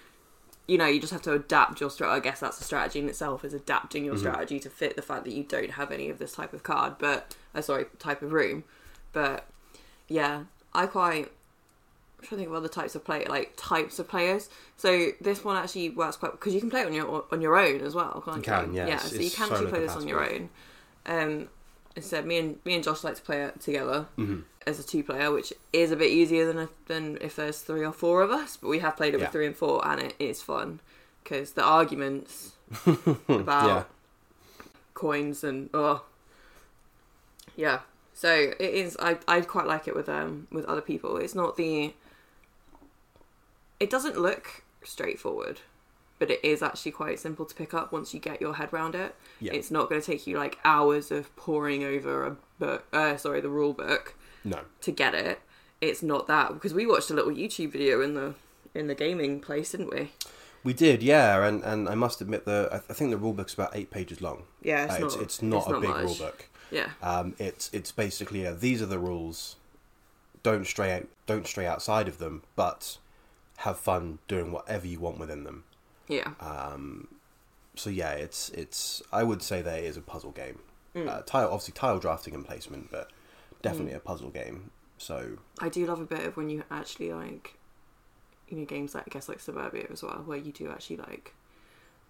you 0.67 0.77
know, 0.79 0.87
you 0.87 1.01
just 1.01 1.13
have 1.13 1.23
to 1.23 1.33
adapt 1.33 1.81
your 1.81 1.91
strategy. 1.91 2.17
I 2.17 2.21
guess 2.21 2.41
that's 2.41 2.61
a 2.61 2.65
strategy 2.65 2.99
in 2.99 3.09
itself 3.09 3.45
is 3.45 3.55
adapting 3.55 4.03
Mm-hmm. 4.03 4.07
your 4.07 4.19
strategy 4.19 4.59
to 4.61 4.71
fit 4.71 4.97
the 4.97 5.03
fact 5.03 5.25
that 5.25 5.33
you 5.33 5.43
don't 5.45 5.71
have 5.73 5.91
any 5.93 6.09
of 6.11 6.19
this 6.19 6.33
type 6.33 6.53
of 6.53 6.63
card, 6.63 6.95
but 6.99 7.35
uh, 7.55 7.61
sorry, 7.63 7.87
type 7.99 8.23
of 8.23 8.33
room. 8.33 8.65
But 9.13 9.47
yeah, 10.09 10.45
I 10.75 10.87
quite. 10.87 11.31
I'm 12.21 12.27
trying 12.27 12.31
to 12.31 12.37
think 12.37 12.49
of 12.49 12.55
other 12.55 12.69
types 12.69 12.95
of 12.95 13.05
play, 13.05 13.25
like 13.27 13.53
types 13.57 13.99
of 13.99 14.09
players. 14.09 14.49
So 14.77 15.11
this 15.21 15.45
one 15.45 15.57
actually 15.57 15.91
works 15.91 16.17
quite 16.17 16.33
because 16.33 16.53
you 16.55 16.61
can 16.61 16.69
play 16.71 16.81
it 16.81 16.87
on 16.87 16.93
your 16.93 17.25
on 17.31 17.41
your 17.41 17.57
own 17.57 17.81
as 17.81 17.95
well, 17.95 18.23
can't 18.25 18.39
you? 18.45 18.53
You 18.53 18.59
can, 18.59 18.75
yeah, 18.75 18.87
Yeah, 18.89 18.99
so 18.99 19.17
you 19.17 19.31
can 19.31 19.51
actually 19.53 19.67
play 19.71 19.81
this 19.81 19.95
on 19.95 20.09
your 20.09 20.29
own. 20.33 20.51
Um, 21.07 21.49
instead, 21.97 22.27
me 22.27 22.39
and 22.39 22.59
me 22.65 22.75
and 22.75 22.83
Josh 22.85 23.05
like 23.05 23.15
to 23.17 23.23
play 23.23 23.43
it 23.45 23.61
together 23.61 24.07
Mm-hmm. 24.19 24.41
as 24.67 24.81
a 24.81 24.83
two 24.83 25.03
player, 25.05 25.31
which 25.31 25.53
is 25.73 25.91
a 25.93 25.97
bit 25.97 26.11
easier 26.11 26.45
than 26.47 26.59
a, 26.59 26.69
than 26.87 27.19
if 27.21 27.37
there's 27.37 27.61
three 27.61 27.85
or 27.85 27.93
four 27.93 28.23
of 28.23 28.31
us. 28.33 28.57
But 28.57 28.69
we 28.69 28.81
have 28.81 28.97
played 28.97 29.15
it 29.15 29.19
Yeah. 29.21 29.27
with 29.27 29.33
three 29.33 29.47
and 29.47 29.57
four, 29.57 29.87
and 29.87 30.03
it 30.03 30.15
is 30.19 30.43
fun 30.43 30.81
because 31.23 31.53
the 31.53 31.63
arguments 31.63 32.53
about 33.29 33.67
Yeah. 33.69 33.85
coins 34.95 35.45
and 35.45 35.71
oh 35.73 36.05
yeah. 37.57 37.81
So 38.13 38.33
it 38.33 38.61
is. 38.61 38.97
I 39.01 39.19
I 39.29 39.41
quite 39.43 39.67
like 39.69 39.87
it 39.87 39.95
with 39.95 40.09
um 40.09 40.49
with 40.51 40.65
other 40.65 40.81
people. 40.81 41.17
It's 41.17 41.37
not 41.37 41.57
the. 41.57 41.95
It 43.81 43.91
doesn't 43.91 44.19
look 44.19 44.65
straightforward, 44.83 45.61
but 46.19 46.31
it 46.31 46.41
is 46.45 46.63
actually 46.63 46.93
quite 46.93 47.19
simple 47.21 47.45
to 47.47 47.55
pick 47.55 47.73
up 47.75 47.93
once 47.93 48.13
you 48.13 48.21
get 48.21 48.41
your 48.41 48.55
head 48.55 48.73
around 48.73 48.95
it. 48.95 49.15
Yeah. 49.41 49.53
It's 49.53 49.71
not 49.71 49.89
going 49.89 50.01
to 50.01 50.07
take 50.07 50.27
you 50.27 50.37
like 50.37 50.59
hours 50.65 51.11
of 51.11 51.35
poring 51.37 51.85
over 51.85 52.25
a 52.27 52.37
book. 52.59 52.85
Uh, 52.93 53.17
sorry, 53.17 53.41
the 53.41 53.49
rule 53.49 53.73
book 53.73 54.15
No. 54.45 54.61
to 54.81 54.91
get 54.93 55.15
it. 55.15 55.41
It's 55.81 56.03
not 56.03 56.27
that 56.27 56.55
because 56.55 56.75
we 56.75 56.87
watched 56.87 57.11
a 57.11 57.15
little 57.15 57.31
YouTube 57.33 57.71
video 57.73 58.01
in 58.01 58.15
the 58.15 58.35
in 58.75 58.89
the 58.89 58.95
gaming 58.95 59.41
place, 59.41 59.71
didn't 59.71 59.91
we? 59.91 60.11
We 60.65 60.73
did, 60.75 61.03
yeah, 61.05 61.47
and, 61.47 61.63
and 61.63 61.89
I 61.89 61.95
must 61.95 62.21
admit 62.21 62.45
the 62.45 62.69
I, 62.73 62.93
think 62.93 63.11
the 63.13 63.17
rule 63.17 63.33
book's 63.33 63.55
about 63.55 63.71
eight 63.77 63.91
pages 63.93 64.21
long. 64.21 64.43
Yeah, 64.61 64.85
it's 64.87 64.95
Uh, 64.95 64.99
not. 64.99 65.07
it's, 65.07 65.17
it's 65.23 65.43
not 65.43 65.59
it's 65.69 65.69
a 65.77 65.81
big 65.81 65.91
much. 65.91 66.05
rulebook. 66.05 66.35
Yeah, 66.73 66.91
Um, 67.01 67.35
it's 67.39 67.71
it's 67.73 67.93
basically 67.93 68.45
uh, 68.45 68.55
these 68.59 68.83
are 68.83 68.87
the 68.87 68.99
rules. 68.99 69.55
Don't 70.43 70.67
stray 70.67 70.93
out, 70.93 71.07
don't 71.27 71.47
stray 71.47 71.65
outside 71.67 72.09
of 72.09 72.19
them, 72.19 72.43
but 72.57 72.99
have 73.63 73.79
fun 73.79 74.19
doing 74.29 74.53
whatever 74.53 74.87
you 74.87 75.01
want 75.01 75.19
within 75.19 75.45
them. 75.45 75.65
yeah, 76.09 76.33
Um, 76.41 77.09
so 77.75 77.91
yeah, 77.91 78.13
it's 78.13 78.49
it's 78.51 79.03
I 79.13 79.23
would 79.23 79.43
say 79.43 79.63
that 79.63 79.79
it 79.81 79.85
is 79.85 79.97
a 79.97 80.01
puzzle 80.01 80.31
game. 80.33 80.59
Mm. 80.95 81.09
Uh, 81.09 81.23
tile 81.23 81.47
obviously 81.47 81.73
tile 81.75 81.99
drafting 81.99 82.35
and 82.35 82.45
placement, 82.45 82.91
but 82.91 83.11
definitely 83.63 83.93
a 83.95 84.01
puzzle 84.01 84.31
game. 84.31 84.71
So 84.97 85.39
I 85.61 85.69
do 85.69 85.87
love 85.87 86.01
a 86.01 86.05
bit 86.05 86.25
of 86.27 86.37
when 86.37 86.51
you 86.51 86.65
actually 86.71 87.13
like, 87.13 87.55
you 88.49 88.57
know, 88.59 88.65
games 88.65 88.95
like 88.95 89.05
I 89.07 89.11
guess 89.11 89.29
like 89.29 89.41
Suburbia 89.41 89.87
as 89.93 90.03
well, 90.03 90.23
where 90.27 90.39
you 90.39 90.51
do 90.53 90.71
actually 90.71 90.97
like, 90.97 91.35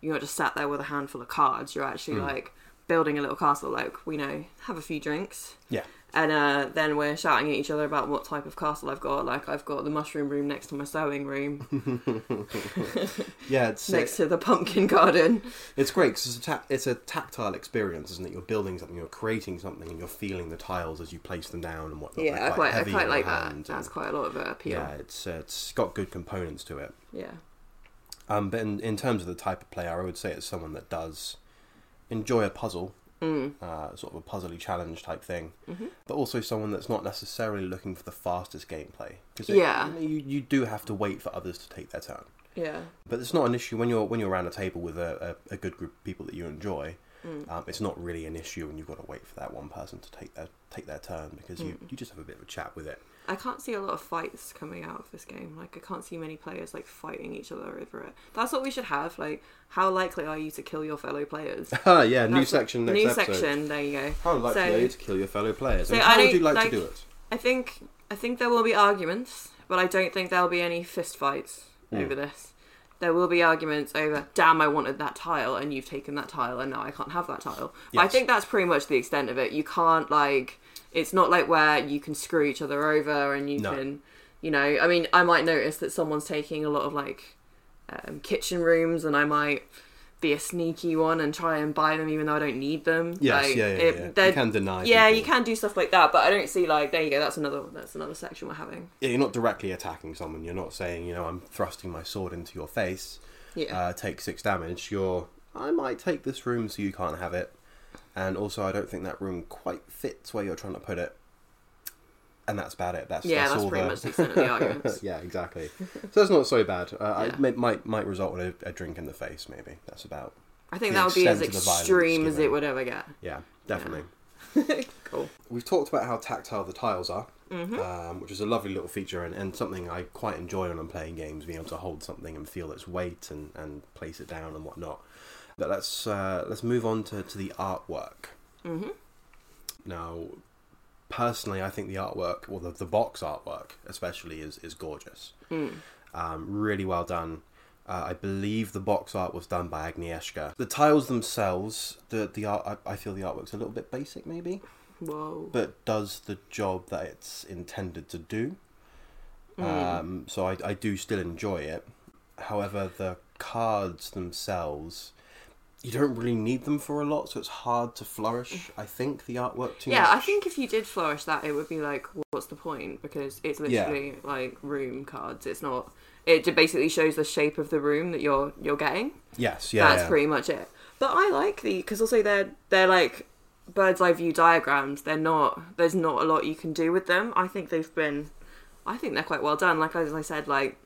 you're 0.00 0.12
not 0.14 0.20
just 0.22 0.34
sat 0.34 0.54
there 0.54 0.68
with 0.68 0.80
a 0.80 0.84
handful 0.84 1.20
of 1.20 1.28
cards. 1.28 1.74
You're 1.74 1.84
actually 1.84 2.18
Mm. 2.18 2.26
like 2.26 2.52
building 2.86 3.18
a 3.18 3.20
little 3.20 3.36
castle. 3.36 3.70
Like 3.70 4.06
we 4.06 4.16
know, 4.16 4.44
have 4.62 4.78
a 4.78 4.82
few 4.82 5.00
drinks, 5.00 5.56
yeah, 5.68 5.84
and 6.14 6.32
uh, 6.32 6.68
then 6.72 6.96
we're 6.96 7.16
shouting 7.16 7.50
at 7.50 7.54
each 7.54 7.70
other 7.70 7.84
about 7.84 8.08
what 8.08 8.24
type 8.24 8.46
of 8.46 8.56
castle 8.56 8.88
I've 8.90 9.00
got. 9.00 9.26
Like 9.26 9.48
I've 9.48 9.64
got 9.64 9.84
the 9.84 9.90
mushroom 9.90 10.28
room 10.28 10.48
next 10.48 10.68
to 10.68 10.74
my 10.74 10.84
sewing 10.84 11.26
room, 11.26 11.66
yeah, 13.48 13.68
it's 13.68 13.88
next 13.90 14.16
to 14.16 14.26
the 14.26 14.38
pumpkin 14.38 14.86
garden. 14.86 15.42
It's 15.76 15.90
great 15.90 16.08
because 16.08 16.26
it's 16.26 16.38
a 16.38 16.50
ta- 16.50 16.62
it's 16.68 16.86
a 16.86 16.94
tactile 16.94 17.54
experience, 17.54 18.10
isn't 18.12 18.26
it? 18.26 18.32
You're 18.32 18.40
building 18.42 18.78
something, 18.78 18.96
you're 18.96 19.06
creating 19.06 19.58
something, 19.58 19.88
and 19.88 19.98
you're 19.98 20.08
feeling 20.08 20.48
the 20.48 20.56
tiles 20.56 21.00
as 21.00 21.12
you 21.12 21.18
place 21.18 21.48
them 21.48 21.60
down 21.60 21.90
and 21.92 22.00
whatnot. 22.00 22.24
Yeah, 22.24 22.46
I 22.46 22.50
quite, 22.50 22.74
I 22.74 22.84
quite 22.84 23.08
like 23.08 23.26
that. 23.26 23.52
hand 23.52 23.66
That's 23.66 23.88
quite 23.88 24.08
a 24.08 24.12
lot 24.12 24.26
of 24.26 24.36
uh, 24.36 24.50
appeal. 24.50 24.72
yeah, 24.72 24.90
it's 24.92 25.26
uh, 25.26 25.38
it's 25.40 25.72
got 25.72 25.94
good 25.94 26.10
components 26.10 26.64
to 26.64 26.78
it. 26.78 26.94
Yeah. 27.12 27.32
Um, 28.30 28.50
but 28.50 28.60
in, 28.60 28.80
in 28.80 28.96
terms 28.96 29.22
of 29.22 29.28
the 29.28 29.34
type 29.34 29.62
of 29.62 29.70
player, 29.70 30.00
I 30.00 30.04
would 30.04 30.18
say 30.18 30.32
it's 30.32 30.46
someone 30.46 30.72
that 30.74 30.90
does 30.90 31.36
enjoy 32.10 32.44
a 32.44 32.50
puzzle, 32.50 32.94
Mm. 33.20 33.54
uh, 33.60 33.96
sort 33.96 34.14
of 34.14 34.18
a 34.18 34.22
puzzly 34.22 34.58
challenge 34.58 35.02
type 35.02 35.22
thing, 35.25 35.52
hmm 35.66 35.87
but 36.06 36.14
also 36.14 36.40
someone 36.40 36.70
that's 36.70 36.88
not 36.88 37.02
necessarily 37.04 37.64
looking 37.66 37.94
for 37.94 38.02
the 38.04 38.12
fastest 38.12 38.68
gameplay. 38.68 39.14
Because 39.34 39.48
Yeah. 39.48 39.88
you, 39.88 39.92
know, 39.94 40.00
you 40.00 40.22
you 40.26 40.40
do 40.40 40.64
have 40.66 40.84
to 40.87 40.94
wait 40.94 41.20
for 41.20 41.34
others 41.34 41.58
to 41.58 41.68
take 41.68 41.90
their 41.90 42.00
turn. 42.00 42.25
Yeah. 42.54 42.80
But 43.08 43.20
it's 43.20 43.34
not 43.34 43.44
an 43.46 43.54
issue 43.54 43.76
when 43.76 43.88
you're 43.88 44.04
when 44.04 44.20
you're 44.20 44.30
around 44.30 44.46
a 44.46 44.50
table 44.50 44.80
with 44.80 44.98
a, 44.98 45.37
a, 45.50 45.54
a 45.54 45.56
good 45.56 45.76
group 45.76 45.92
of 45.96 46.04
people 46.04 46.26
that 46.26 46.34
you 46.34 46.46
enjoy. 46.46 46.96
Mm. 47.26 47.50
Um, 47.50 47.64
it's 47.66 47.80
not 47.80 48.00
really 48.02 48.26
an 48.26 48.37
issue 48.37 48.66
when 48.68 48.78
you've 48.78 48.87
got 48.87 49.00
to 49.04 49.06
wait 49.10 49.26
for 49.26 49.34
that 49.40 49.52
one 49.52 49.68
person 49.68 49.98
to 49.98 50.10
take 50.12 50.34
their 50.34 50.48
take 50.70 50.87
their 50.87 51.00
turn 51.00 51.30
because 51.37 51.60
you, 51.60 51.72
Mm. 51.75 51.90
you 51.90 51.96
just 51.96 52.12
have 52.12 52.20
a 52.20 52.25
bit 52.25 52.37
of 52.37 52.42
a 52.42 52.46
chat 52.46 52.75
with 52.76 52.87
it. 52.87 53.02
I 53.28 53.37
can't 53.37 53.61
see 53.61 53.75
a 53.75 53.80
lot 53.80 53.92
of 53.92 54.00
fights 54.00 54.52
coming 54.52 54.85
out 54.85 54.99
of 54.99 55.11
this 55.12 55.25
game. 55.25 55.54
Like 55.56 55.76
I 55.76 55.80
can't 55.87 56.02
see 56.04 56.16
many 56.16 56.37
players 56.37 56.73
like 56.75 56.87
fighting 56.87 57.35
each 57.35 57.52
other 57.52 57.78
over 57.80 58.00
it. 58.02 58.12
That's 58.35 58.52
what 58.52 58.62
we 58.62 58.70
should 58.70 58.85
have. 58.87 59.18
Like, 59.18 59.42
how 59.68 59.90
likely 59.90 60.25
are 60.25 60.38
you 60.38 60.50
to 60.52 60.62
kill 60.62 60.85
your 60.85 60.97
fellow 60.97 61.25
players? 61.25 61.70
Ah, 61.87 62.02
yeah, 62.02 62.26
new 62.26 62.32
That's- 62.35 62.49
section 62.49 62.87
next 62.87 62.97
New 62.97 63.08
episode. 63.08 63.35
section. 63.35 63.68
There 63.68 63.82
you 63.82 63.92
go. 63.92 64.14
How 64.25 64.35
likely 64.35 64.62
So- 64.62 64.75
are 64.75 64.78
you 64.78 64.88
to 64.88 64.99
kill 64.99 65.16
your 65.18 65.26
fellow 65.26 65.52
players? 65.52 65.88
So 65.88 65.94
and 65.94 66.02
I 66.02 66.06
how 66.06 66.18
would 66.23 66.32
you 66.32 66.38
like, 66.40 66.54
like- 66.54 66.70
to 66.70 66.76
do 66.80 66.85
it? 66.85 67.04
I 67.30 67.37
think 67.37 67.87
I 68.11 68.14
think 68.14 68.38
there 68.38 68.49
will 68.49 68.62
be 68.64 68.75
arguments, 68.75 69.50
but 69.68 69.78
I 69.78 69.87
don't 69.87 70.12
think 70.14 70.30
there'll 70.30 70.49
be 70.49 70.62
any 70.62 70.82
fist 70.82 71.16
fights 71.18 71.66
Mm. 71.92 72.04
over 72.04 72.14
this. 72.14 72.52
There 73.00 73.12
will 73.14 73.28
be 73.28 73.42
arguments 73.42 73.92
over, 73.94 74.26
damn, 74.35 74.61
I 74.61 74.66
wanted 74.68 74.99
that 74.99 75.14
tile, 75.14 75.54
and 75.54 75.73
you've 75.73 75.85
taken 75.85 76.16
that 76.16 76.28
tile, 76.28 76.58
and 76.58 76.73
now 76.73 76.82
I 76.82 76.90
can't 76.90 77.12
have 77.12 77.26
that 77.28 77.40
tile. 77.42 77.73
But 77.94 78.00
I 78.00 78.08
think 78.08 78.26
that's 78.26 78.44
pretty 78.44 78.64
much 78.66 78.88
the 78.88 78.97
extent 78.97 79.30
of 79.30 79.38
it. 79.38 79.52
You 79.52 79.62
can't 79.62 80.11
like, 80.11 80.58
it's 80.92 81.12
not 81.12 81.30
like 81.30 81.49
where 81.49 81.78
you 81.78 82.00
can 82.00 82.14
screw 82.14 82.45
each 82.45 82.62
other 82.62 82.90
over, 82.90 83.35
and 83.35 83.50
you 83.50 83.59
No. 83.59 83.75
can, 83.75 84.00
you 84.40 84.50
know. 84.50 84.78
I 84.80 84.87
mean, 84.87 85.07
I 85.12 85.23
might 85.23 85.45
notice 85.45 85.76
that 85.78 85.92
someone's 85.92 86.25
taking 86.25 86.64
a 86.64 86.71
lot 86.71 86.83
of 86.83 86.92
like 86.92 87.37
um, 87.90 88.21
kitchen 88.21 88.61
rooms, 88.62 89.04
and 89.04 89.16
I 89.16 89.25
might 89.25 89.62
be 90.21 90.33
a 90.33 90.38
sneaky 90.40 90.97
one 90.97 91.21
and 91.21 91.33
try 91.33 91.59
and 91.59 91.73
buy 91.73 91.97
them 91.97 92.09
even 92.09 92.26
though 92.26 92.35
I 92.35 92.38
don't 92.40 92.59
need 92.59 92.85
them. 92.85 93.14
Yes, 93.21 93.45
Like, 93.47 93.54
yeah, 93.57 93.66
yeah, 93.68 93.73
it- 93.75 94.12
yeah. 94.16 94.26
You 94.26 94.33
can 94.33 94.50
deny. 94.50 94.83
yeah, 94.83 95.07
people. 95.07 95.18
you 95.18 95.25
can 95.25 95.45
do 95.45 95.54
stuff 95.54 95.76
like 95.76 95.92
that, 95.92 96.11
but 96.11 96.25
I 96.25 96.30
don't 96.30 96.49
see 96.49 96.66
like 96.66 96.90
there 96.90 97.02
you 97.02 97.11
go. 97.11 97.21
That's 97.21 97.37
another 97.37 97.62
that's 97.73 97.95
another 97.95 98.14
section 98.14 98.49
we're 98.49 98.54
having. 98.54 98.90
Yeah, 99.00 99.11
you're 99.11 99.21
not 99.21 99.33
directly 99.33 99.71
attacking 99.71 100.16
someone. 100.16 100.42
You're 100.42 100.54
not 100.54 100.73
saying, 100.73 101.07
you 101.07 101.14
know, 101.14 101.26
I'm 101.26 101.40
thrusting 101.40 101.90
my 101.90 102.02
sword 102.02 102.33
into 102.33 102.59
your 102.59 102.66
face. 102.66 103.21
Yeah, 103.54 103.78
Uh, 103.78 103.92
take 103.92 104.21
six 104.21 104.42
damage. 104.42 104.90
You're, 104.90 105.28
I 105.54 105.71
might 105.71 105.99
take 106.00 106.25
this 106.25 106.45
room 106.47 106.68
so 106.68 106.83
you 106.83 106.92
can't 106.92 107.18
have 107.18 107.33
it, 107.33 107.52
and 108.18 108.37
also 108.37 108.64
I 108.64 108.72
don't 108.72 108.90
think 108.90 109.04
that 109.04 109.20
room 109.20 109.44
quite 109.48 109.82
fits 109.88 110.34
where 110.34 110.44
you're 110.44 110.56
trying 110.56 110.75
to 110.75 110.80
put 110.80 110.98
it. 110.98 111.14
And 112.48 112.58
that's 112.58 112.75
about 112.75 112.94
it. 112.96 113.08
That's 113.08 113.25
yeah, 113.25 113.42
that's, 113.42 113.52
that's, 113.52 113.62
all 113.62 113.70
pretty 113.70 113.84
the... 113.84 113.90
much 113.90 114.00
the 114.00 114.08
extent 114.08 114.30
of 114.30 114.34
the 114.34 114.48
arguments. 114.48 115.02
yeah, 115.02 115.18
exactly. 115.18 115.70
So 115.78 116.20
that's 116.20 116.30
not 116.30 116.46
so 116.46 116.64
bad. 116.64 116.92
Uh, 116.98 117.04
I 117.04 117.26
Yeah. 117.26 117.37
may, 117.38 117.50
might 117.52 117.87
might 117.87 118.06
result 118.06 118.38
in 118.38 118.40
a, 118.40 118.68
a 118.68 118.72
drink 118.72 118.98
in 118.98 119.04
the 119.04 119.12
face. 119.12 119.48
Maybe 119.48 119.76
that's 119.87 120.04
about. 120.04 120.32
I 120.72 120.78
think 120.78 120.94
that 120.94 121.04
would 121.04 121.14
be 121.14 121.28
as 121.28 121.40
extent 121.40 121.56
of 121.56 121.60
the 121.62 121.66
violence 121.66 121.88
extreme 121.88 122.26
as 122.26 122.38
it 122.38 122.50
would 122.50 122.64
ever 122.64 122.84
get. 122.84 123.04
Yeah, 123.22 123.40
definitely. 123.66 124.02
Cool. 125.04 125.30
We've 125.48 125.64
talked 125.64 125.88
about 125.88 126.04
how 126.04 126.18
tactile 126.18 126.64
the 126.64 126.72
tiles 126.75 127.08
are, 127.08 127.26
hmm 127.50 127.78
um, 127.78 128.20
which 128.20 128.30
is 128.30 128.40
a 128.42 128.46
lovely 128.46 128.75
little 128.75 128.88
feature 128.88 129.25
and, 129.25 129.34
and 129.34 129.56
something 129.56 129.88
I 129.88 130.02
quite 130.02 130.37
enjoy 130.37 130.68
when 130.68 130.78
I'm 130.78 130.88
playing 130.88 131.16
games, 131.16 131.46
being 131.46 131.58
able 131.58 131.70
to 131.70 131.76
hold 131.78 132.02
something 132.02 132.37
and 132.37 132.46
feel 132.46 132.70
its 132.72 132.87
weight 132.87 133.30
and, 133.30 133.50
and 133.54 133.82
place 133.94 134.20
it 134.20 134.28
down 134.28 134.54
and 134.54 134.64
whatnot. 134.66 135.00
But 135.58 135.68
let's 135.68 136.06
uh, 136.06 136.44
let's 136.48 136.62
move 136.62 136.86
on 136.86 137.02
to, 137.04 137.22
to 137.22 137.38
the 137.38 137.52
artwork. 137.58 138.30
hmm 138.62 138.88
Now, 139.84 140.18
personally, 141.08 141.62
I 141.62 141.70
think 141.70 141.88
the 141.88 141.96
artwork, 141.96 142.48
or 142.48 142.60
the, 142.60 142.70
the 142.70 142.86
box 142.86 143.20
artwork 143.20 143.72
especially, 143.86 144.40
is, 144.40 144.58
is 144.58 144.74
gorgeous. 144.74 145.32
Mm. 145.50 145.72
Um, 146.14 146.46
really 146.48 146.84
well 146.84 147.04
done. 147.04 147.42
Uh, 147.86 148.04
I 148.08 148.12
believe 148.12 148.72
the 148.72 148.80
box 148.80 149.14
art 149.14 149.34
was 149.34 149.46
done 149.46 149.68
by 149.68 149.90
Agnieszka. 149.90 150.54
The 150.56 150.66
tiles 150.66 151.08
themselves, 151.08 151.96
the 152.10 152.30
the 152.32 152.44
art, 152.44 152.62
I, 152.66 152.92
I 152.92 152.96
feel 152.96 153.14
the 153.14 153.22
artwork's 153.22 153.52
a 153.54 153.56
little 153.56 153.72
bit 153.72 153.90
basic, 153.90 154.26
maybe, 154.26 154.60
Whoa. 155.00 155.48
but 155.50 155.82
does 155.86 156.20
the 156.20 156.38
job 156.50 156.88
that 156.90 157.04
it's 157.06 157.44
intended 157.44 158.08
to 158.10 158.18
do. 158.18 158.56
Mm. 159.58 159.64
Um, 159.64 160.24
so 160.28 160.46
I, 160.46 160.56
I 160.62 160.74
do 160.74 160.96
still 160.96 161.18
enjoy 161.18 161.62
it. 161.62 161.86
However, 162.38 162.90
the 162.96 163.16
cards 163.38 164.10
themselves, 164.10 165.12
you 165.82 165.92
don't 165.92 166.14
really 166.16 166.35
need 166.35 166.64
them 166.64 166.78
for 166.78 167.00
a 167.00 167.04
lot, 167.04 167.28
so 167.28 167.38
it's 167.38 167.49
hard 167.49 167.94
to 167.97 168.04
flourish. 168.04 168.70
I 168.76 168.85
think 168.85 169.26
the 169.26 169.37
artwork 169.37 169.78
too 169.78 169.90
yeah, 169.90 170.02
much. 170.02 170.11
I 170.11 170.20
think 170.20 170.44
if 170.47 170.58
you 170.58 170.66
did 170.66 170.87
flourish 170.87 171.25
that, 171.25 171.44
it 171.44 171.52
would 171.52 171.68
be 171.68 171.80
like, 171.80 172.06
what's 172.30 172.47
the 172.47 172.56
point? 172.56 173.00
Because 173.00 173.40
it's 173.44 173.61
Yeah. 173.61 173.87
literally 173.88 174.16
like 174.25 174.56
room 174.62 175.04
cards. 175.04 175.47
It's 175.47 175.62
not. 175.62 175.92
It 176.26 176.44
basically 176.54 176.88
shows 176.88 177.16
the 177.16 177.25
shape 177.25 177.56
of 177.58 177.70
the 177.70 177.80
room 177.80 178.11
that 178.12 178.20
you're 178.20 178.52
you're 178.61 178.76
getting. 178.76 179.12
yes, 179.37 179.73
yeah, 179.73 179.88
That's 179.88 180.02
yeah. 180.02 180.08
pretty 180.08 180.26
much 180.26 180.49
it. 180.50 180.68
But 180.99 181.12
I 181.14 181.30
like 181.30 181.62
the 181.62 181.76
because 181.78 182.00
also 182.00 182.23
they're 182.23 182.50
they're 182.70 182.88
like 182.88 183.26
bird's 183.73 184.00
eye 184.00 184.12
view 184.12 184.32
diagrams. 184.32 185.02
They're 185.02 185.16
not. 185.16 185.76
There's 185.76 185.94
not 185.94 186.23
a 186.23 186.25
lot 186.25 186.44
you 186.44 186.54
can 186.56 186.73
do 186.73 186.90
with 186.92 187.06
them. 187.06 187.32
I 187.37 187.47
think 187.47 187.68
they've 187.70 187.94
been. 187.94 188.30
I 188.85 188.97
think 188.97 189.14
they're 189.14 189.23
quite 189.23 189.42
well 189.42 189.56
done. 189.56 189.78
Like 189.78 189.94
as 189.94 190.12
I 190.12 190.23
said, 190.23 190.49
like 190.49 190.76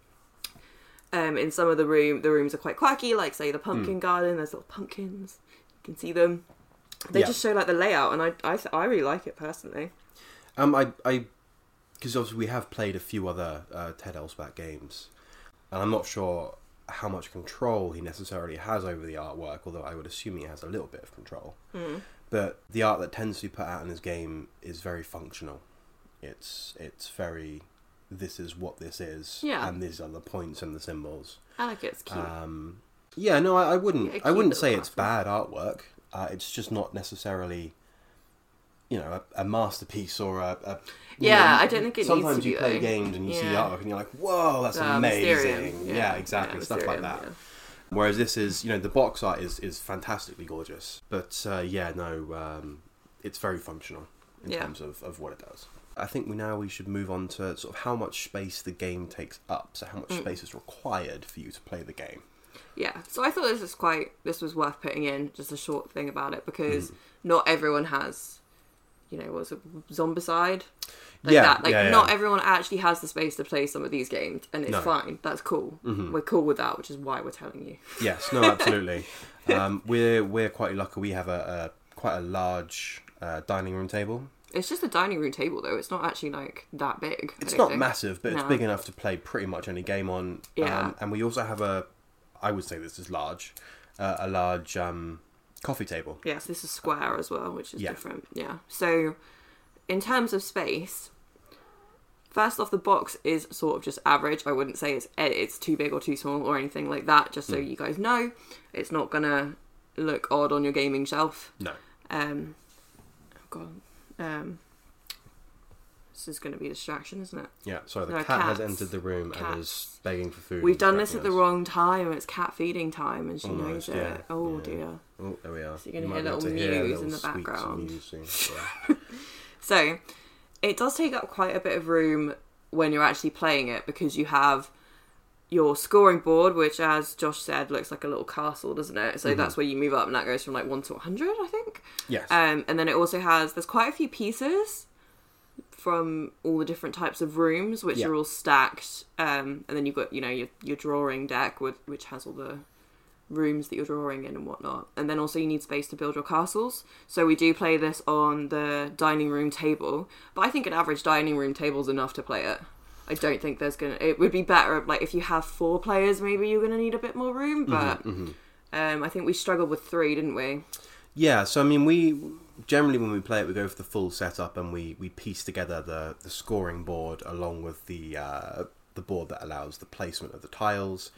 um, 1.13 1.37
in 1.37 1.51
some 1.51 1.69
of 1.69 1.77
the 1.77 1.87
room, 1.87 2.23
the 2.23 2.31
rooms 2.31 2.55
are 2.55 2.59
quite 2.59 2.77
quirky. 2.77 3.15
Like 3.15 3.35
say 3.35 3.51
the 3.51 3.59
pumpkin 3.59 4.01
garden, 4.01 4.37
there's 4.37 4.53
little 4.53 4.67
pumpkins. 4.69 5.39
You 5.51 5.81
can 5.85 5.97
see 5.97 6.13
them. 6.13 6.45
They 7.11 7.21
Yeah. 7.21 7.27
just 7.27 7.41
show 7.43 7.53
like 7.53 7.67
the 7.67 7.73
layout, 7.73 8.13
and 8.13 8.23
I 8.23 8.33
I 8.45 8.57
th- 8.57 8.73
I 8.73 8.85
really 8.85 9.03
like 9.03 9.27
it 9.27 9.37
personally. 9.37 9.91
Um, 10.57 10.75
I, 10.75 10.93
I, 11.05 11.25
because 11.95 12.17
obviously 12.17 12.39
we 12.39 12.47
have 12.47 12.71
played 12.71 12.95
a 12.95 13.01
few 13.01 13.27
other 13.27 13.63
uh, 13.73 13.93
Ted 13.97 14.15
Alspach 14.15 14.55
games, 14.55 15.09
and 15.71 15.83
I'm 15.83 15.91
not 15.91 16.07
sure 16.07 16.57
how 16.89 17.09
much 17.09 17.33
control 17.33 17.93
he 17.93 18.01
necessarily 18.01 18.57
has 18.57 18.85
over 18.85 19.05
the 19.07 19.15
artwork. 19.15 19.61
Although 19.67 19.83
I 19.83 19.95
would 19.95 20.07
assume 20.07 20.37
he 20.37 20.45
has 20.45 20.63
a 20.63 20.67
little 20.67 20.87
bit 20.89 21.03
of 21.03 21.15
control. 21.15 21.55
But 22.31 22.61
the 22.71 22.83
art 22.83 23.01
that 23.01 23.13
tends 23.13 23.41
to 23.41 23.49
be 23.49 23.55
put 23.55 23.67
out 23.67 23.83
in 23.83 23.89
his 23.91 24.01
game 24.01 24.49
is 24.63 24.81
very 24.81 25.03
functional. 25.03 25.61
It's 26.23 26.75
it's 26.79 27.09
very. 27.09 27.63
This 28.19 28.39
is 28.39 28.57
what 28.57 28.77
this 28.79 29.01
is, 29.01 29.41
Yeah. 29.43 29.67
and 29.67 29.83
these 29.83 30.01
are 30.01 30.09
the 30.09 30.21
points 30.21 30.61
and 30.63 30.75
the 30.77 30.81
symbols. 30.81 31.39
I 31.59 31.67
like 31.67 31.83
it. 31.85 31.93
It's 31.95 32.03
cute. 32.03 32.19
Um, 32.19 32.83
yeah, 33.17 33.39
no, 33.41 33.57
I, 33.57 33.73
I 33.73 33.77
wouldn't. 33.77 34.13
Yeah, 34.15 34.21
I 34.25 34.31
wouldn't 34.31 34.57
say 34.57 34.75
it's 34.75 34.89
bad 34.91 35.27
artwork. 35.27 35.81
Uh, 36.13 36.29
it's 36.31 36.53
just 36.53 36.71
not 36.71 36.93
necessarily, 36.93 37.73
you 38.91 38.99
know, 38.99 39.23
a, 39.37 39.41
a 39.41 39.45
masterpiece 39.45 40.21
or 40.21 40.41
a. 40.41 40.59
a 40.65 40.79
Yeah, 41.19 41.39
know, 41.39 41.63
I 41.63 41.67
don't 41.67 41.83
think 41.83 41.99
it 41.99 42.01
needs 42.01 42.09
Sometimes 42.09 42.43
to 42.43 42.49
you 42.51 42.55
be, 42.55 42.59
play 42.59 42.73
though. 42.75 42.81
games 42.81 43.17
and 43.17 43.27
you 43.27 43.35
see 43.35 43.47
the 43.47 43.53
Yeah. 43.53 43.63
artwork 43.65 43.79
and 43.81 43.89
you're 43.89 43.97
like, 43.99 44.11
"Whoa, 44.11 44.63
that's 44.63 44.79
Uh, 44.79 44.85
amazing!" 44.85 45.31
Mysterium, 45.33 45.87
Yeah, 45.97 46.15
exactly, 46.15 46.59
yeah, 46.59 46.65
stuff 46.65 46.87
like 46.87 47.01
that. 47.01 47.21
yeah. 47.23 47.29
Whereas 47.91 48.17
this 48.19 48.37
is, 48.37 48.65
you 48.65 48.71
know, 48.71 48.79
the 48.79 48.89
box 48.91 49.23
art 49.23 49.41
is 49.41 49.59
is 49.61 49.79
fantastically 49.79 50.45
gorgeous, 50.45 51.01
but 51.09 51.45
uh, 51.49 51.61
yeah, 51.61 51.93
no, 51.95 52.35
um, 52.35 52.83
it's 53.23 53.39
very 53.39 53.59
functional 53.59 54.07
in 54.45 54.51
Yeah. 54.51 54.63
terms 54.63 54.81
of, 54.83 55.03
of 55.03 55.19
what 55.21 55.33
it 55.33 55.39
does. 55.39 55.67
I 55.97 56.07
think 56.07 56.29
we 56.29 56.35
now 56.37 56.57
we 56.57 56.69
should 56.69 56.89
move 56.89 57.11
on 57.11 57.29
to 57.29 57.57
sort 57.57 57.75
of 57.75 57.81
how 57.83 57.95
much 57.97 58.25
space 58.25 58.63
the 58.63 58.73
game 58.73 59.07
takes 59.07 59.41
up. 59.49 59.71
So 59.75 59.87
how 59.87 59.99
much 59.99 60.09
Mm. 60.09 60.21
space 60.21 60.43
is 60.43 60.55
required 60.55 61.25
for 61.25 61.41
you 61.41 61.51
to 61.51 61.61
play 61.63 61.83
the 61.83 61.93
game. 61.93 62.23
Yeah, 62.75 63.03
so 63.09 63.23
I 63.25 63.31
thought 63.31 63.45
this 63.49 63.61
was 63.61 63.75
quite 63.75 64.13
this 64.25 64.41
was 64.41 64.55
worth 64.55 64.81
putting 64.81 65.05
in 65.05 65.31
just 65.35 65.53
a 65.53 65.57
short 65.57 65.91
thing 65.91 66.09
about 66.09 66.33
it 66.35 66.47
because 66.47 66.91
Mm. 66.91 66.95
not 67.25 67.49
everyone 67.49 67.87
has, 67.87 68.39
you 69.11 69.19
know, 69.19 69.31
what's 69.33 69.53
it, 69.53 69.59
Zombicide, 69.93 70.63
like 71.23 71.35
Yeah, 71.35 71.43
that. 71.43 71.65
Like 71.65 71.73
yeah, 71.73 71.83
yeah. 71.85 71.91
not 71.91 72.11
everyone 72.11 72.41
actually 72.43 72.79
has 72.79 73.01
the 73.01 73.09
space 73.09 73.37
to 73.37 73.45
play 73.45 73.67
some 73.67 73.85
of 73.85 73.91
these 73.91 74.09
games, 74.09 74.45
and 74.53 74.63
it's 74.65 74.73
No. 74.73 74.81
fine. 74.81 75.19
That's 75.23 75.43
cool. 75.43 75.79
Mhm. 75.85 76.13
We're 76.13 76.23
cool 76.23 76.43
with 76.45 76.57
that, 76.57 76.79
which 76.79 76.91
is 76.91 76.97
why 76.97 77.21
we're 77.21 77.31
telling 77.31 77.67
you. 77.69 77.77
Yes, 78.01 78.33
no, 78.33 78.43
absolutely. 78.53 79.05
um, 79.49 79.83
we're 79.87 80.25
we're 80.25 80.49
quite 80.51 80.75
lucky. 80.75 80.99
We 81.01 81.11
have 81.11 81.29
a, 81.29 81.71
a 81.95 81.95
quite 81.97 82.17
a 82.17 82.21
large 82.23 83.03
uh, 83.21 83.43
dining 83.47 83.75
room 83.75 83.87
table. 83.89 84.29
It's 84.55 84.69
just 84.69 84.83
a 84.83 84.89
dining 84.89 85.19
room 85.19 85.33
table 85.33 85.63
though. 85.63 85.77
It's 85.77 85.91
not 85.91 86.05
actually 86.05 86.31
like 86.31 86.67
that 86.75 87.01
big. 87.01 87.33
It's 87.41 87.55
don't 87.55 87.69
think. 87.69 87.79
massive, 87.79 88.23
but 88.23 88.33
it's 88.35 88.43
No. 88.43 88.49
big 88.49 88.61
enough 88.61 88.85
to 88.87 88.93
play 88.93 89.17
pretty 89.17 89.47
much 89.47 89.69
any 89.69 89.83
game 89.83 90.11
on. 90.11 90.43
Yeah. 90.57 90.79
Um, 90.79 90.95
and 91.01 91.11
we 91.13 91.23
also 91.23 91.45
have 91.45 91.61
a, 91.61 91.87
I 92.43 92.51
would 92.53 92.65
say 92.65 92.79
this 92.79 92.99
is 92.99 93.11
large, 93.11 93.55
uh, 93.99 94.17
a 94.19 94.29
large 94.29 94.77
um, 94.77 95.21
coffee 95.63 95.85
table. 95.87 96.19
Yes, 96.25 96.45
this 96.47 96.65
is 96.65 96.71
square 96.71 97.17
as 97.17 97.31
well, 97.31 97.51
which 97.53 97.73
is 97.73 97.81
Yeah. 97.81 97.91
different. 97.91 98.29
Yeah. 98.35 98.59
So, 98.69 99.17
in 99.89 100.01
terms 100.01 100.33
of 100.33 100.43
space, 100.43 101.11
first 102.31 102.59
off, 102.61 102.71
the 102.71 102.79
box 102.79 103.17
is 103.25 103.47
sort 103.51 103.77
of 103.77 103.83
just 103.83 103.99
average. 104.05 104.43
I 104.47 104.53
wouldn't 104.53 104.79
say 104.79 104.95
it's 104.95 105.09
eh, 105.19 105.27
it's 105.29 105.59
too 105.59 105.77
big 105.77 105.93
or 105.93 106.01
too 106.01 106.17
small 106.17 106.43
or 106.47 106.59
anything 106.59 106.89
like 106.91 107.07
that. 107.07 107.33
Just 107.33 107.49
so 107.49 107.57
Mm. 107.57 107.69
you 107.71 107.77
guys 107.77 107.99
know, 107.99 108.33
it's 108.73 108.93
not 108.93 109.11
gonna 109.11 109.55
look 109.97 110.27
odd 110.31 110.53
on 110.53 110.65
your 110.65 110.73
gaming 110.73 111.05
shelf. 111.05 111.53
No. 111.61 111.73
Um, 112.11 112.55
oh 113.37 113.41
God, 113.51 113.81
um, 114.23 114.59
this 116.15 116.29
is 116.29 116.39
gonna 116.39 116.57
be 116.57 116.67
a 116.67 116.71
distraction, 116.71 117.21
isn't 117.23 117.39
it? 117.39 117.47
Yeah. 117.65 117.81
Sorry, 117.87 118.07
the 118.07 118.13
No, 118.13 118.23
cat 118.25 118.43
has 118.43 118.61
entered 118.61 118.91
the 118.91 119.01
room 119.01 119.33
and 119.33 119.59
is 119.59 119.99
begging 120.03 120.31
for 120.31 120.41
food. 120.41 120.63
We've 120.63 120.79
done 120.79 120.97
this 120.97 121.15
at 121.15 121.23
the 121.23 121.31
wrong 121.33 121.65
time. 121.65 122.13
It's 122.13 122.27
cat 122.27 122.55
feeding 122.55 122.91
time, 122.91 123.29
and 123.29 123.41
she 123.41 123.49
knows 123.49 123.89
it. 123.89 123.97
yeah, 123.97 124.19
Oh 124.31 124.57
yeah. 124.59 124.63
dear. 124.63 124.89
Oh, 125.21 125.39
there 125.43 125.53
we 125.53 125.63
are. 125.63 125.79
So 125.79 125.91
you're 125.91 126.01
gonna 126.03 126.15
hear 126.15 126.23
might 126.23 126.25
little 126.25 126.41
to 126.41 126.51
mews 126.51 127.01
in 127.03 127.11
the 127.11 127.19
background. 127.19 127.91
So, 129.61 129.99
it 130.61 130.77
does 130.77 130.97
take 130.97 131.15
up 131.15 131.29
quite 131.29 131.55
a 131.55 131.61
bit 131.61 131.77
of 131.77 131.87
room 131.87 132.35
when 132.71 132.93
you're 132.93 133.05
actually 133.05 133.31
playing 133.31 133.69
it 133.69 133.87
because 133.87 134.17
you 134.17 134.25
have 134.27 134.71
your 135.53 135.77
scoring 135.77 136.19
board, 136.21 136.55
which, 136.55 136.81
as 136.81 137.15
Josh 137.15 137.41
said, 137.43 137.71
looks 137.71 137.91
like 137.91 138.05
a 138.05 138.09
little 138.09 138.25
castle, 138.25 138.73
doesn't 138.75 138.97
it? 138.97 139.21
So 139.21 139.35
that's 139.35 139.55
where 139.57 139.67
you 139.67 139.77
move 139.77 139.93
up, 139.93 140.07
and 140.07 140.15
that 140.17 140.25
goes 140.25 140.43
from 140.43 140.55
like 140.55 140.67
one 140.67 140.81
to 140.83 140.95
100, 140.95 141.29
I 141.29 141.47
think. 141.51 141.83
yes. 142.09 142.27
Um, 142.31 142.65
and 142.69 142.79
then 142.79 142.89
it 142.89 142.97
also 142.97 143.21
has 143.21 143.53
there's 143.53 143.67
quite 143.67 143.89
a 143.89 143.93
few 143.93 144.09
pieces 144.09 144.87
from 145.71 146.33
all 146.43 146.59
the 146.59 146.65
different 146.65 146.95
types 146.95 147.21
of 147.21 147.37
rooms, 147.37 147.85
which 147.85 147.99
Yeah. 147.99 148.07
are 148.07 148.15
all 148.15 148.25
stacked. 148.25 149.05
Um, 149.19 149.65
and 149.69 149.77
then 149.77 149.85
you've 149.87 149.95
got 149.95 150.13
you 150.13 150.21
know 150.21 150.31
your 150.31 150.49
your 150.63 150.77
drawing 150.77 151.27
deck 151.27 151.61
with 151.61 151.75
which 151.87 152.07
has 152.07 152.25
all 152.27 152.33
the 152.33 152.59
rooms 153.29 153.69
that 153.69 153.77
you're 153.77 153.85
drawing 153.87 154.25
in 154.25 154.37
and 154.37 154.47
whatnot. 154.47 154.89
And 154.97 155.09
then 155.11 155.19
also 155.19 155.39
you 155.39 155.47
need 155.47 155.63
space 155.63 155.89
to 155.89 155.97
build 155.97 156.15
your 156.15 156.25
castles. 156.25 156.85
So 157.07 157.25
we 157.27 157.35
do 157.35 157.53
play 157.55 157.77
this 157.77 158.01
on 158.07 158.49
the 158.51 158.93
dining 158.97 159.31
room 159.31 159.51
table, 159.51 160.09
but 160.35 160.43
I 160.47 160.51
think 160.51 160.67
an 160.67 160.73
average 160.73 161.03
dining 161.03 161.37
room 161.37 161.53
table 161.55 161.81
is 161.81 161.89
enough 161.89 162.13
to 162.15 162.23
play 162.23 162.45
it. 162.45 162.61
I 163.09 163.15
don't 163.15 163.41
think 163.41 163.59
there's 163.59 163.77
gonna. 163.77 163.97
It 164.01 164.19
would 164.19 164.33
be 164.33 164.43
better 164.43 164.83
like 164.87 165.03
if 165.03 165.13
you 165.15 165.21
have 165.23 165.45
four 165.45 165.79
players, 165.81 166.21
maybe 166.21 166.49
you're 166.49 166.63
gonna 166.63 166.79
need 166.79 166.95
a 166.95 166.99
bit 166.99 167.15
more 167.15 167.33
room. 167.35 167.67
But 167.67 168.05
um, 168.73 169.03
I 169.03 169.09
think 169.09 169.27
we 169.27 169.33
struggled 169.33 169.69
with 169.71 169.83
three, 169.83 170.15
didn't 170.15 170.35
we? 170.35 170.65
Yeah, 171.15 171.45
so 171.45 171.61
I 171.61 171.65
mean, 171.65 171.85
we 171.85 172.19
generally 172.67 172.99
when 172.99 173.11
we 173.13 173.21
play 173.21 173.41
it, 173.41 173.47
we 173.47 173.53
go 173.55 173.69
for 173.69 173.77
the 173.77 173.83
full 173.85 174.11
setup 174.11 174.57
and 174.57 174.73
we, 174.73 174.97
we 174.99 175.09
piece 175.11 175.45
together 175.45 175.83
the, 175.83 176.17
the 176.23 176.31
scoring 176.31 176.85
board 176.85 177.23
along 177.27 177.63
with 177.63 177.85
the 177.87 178.17
uh, 178.17 178.65
the 178.95 179.03
board 179.03 179.29
that 179.31 179.43
allows 179.45 179.79
the 179.79 179.87
placement 179.87 180.33
of 180.35 180.43
the 180.43 180.49
tiles 180.49 181.11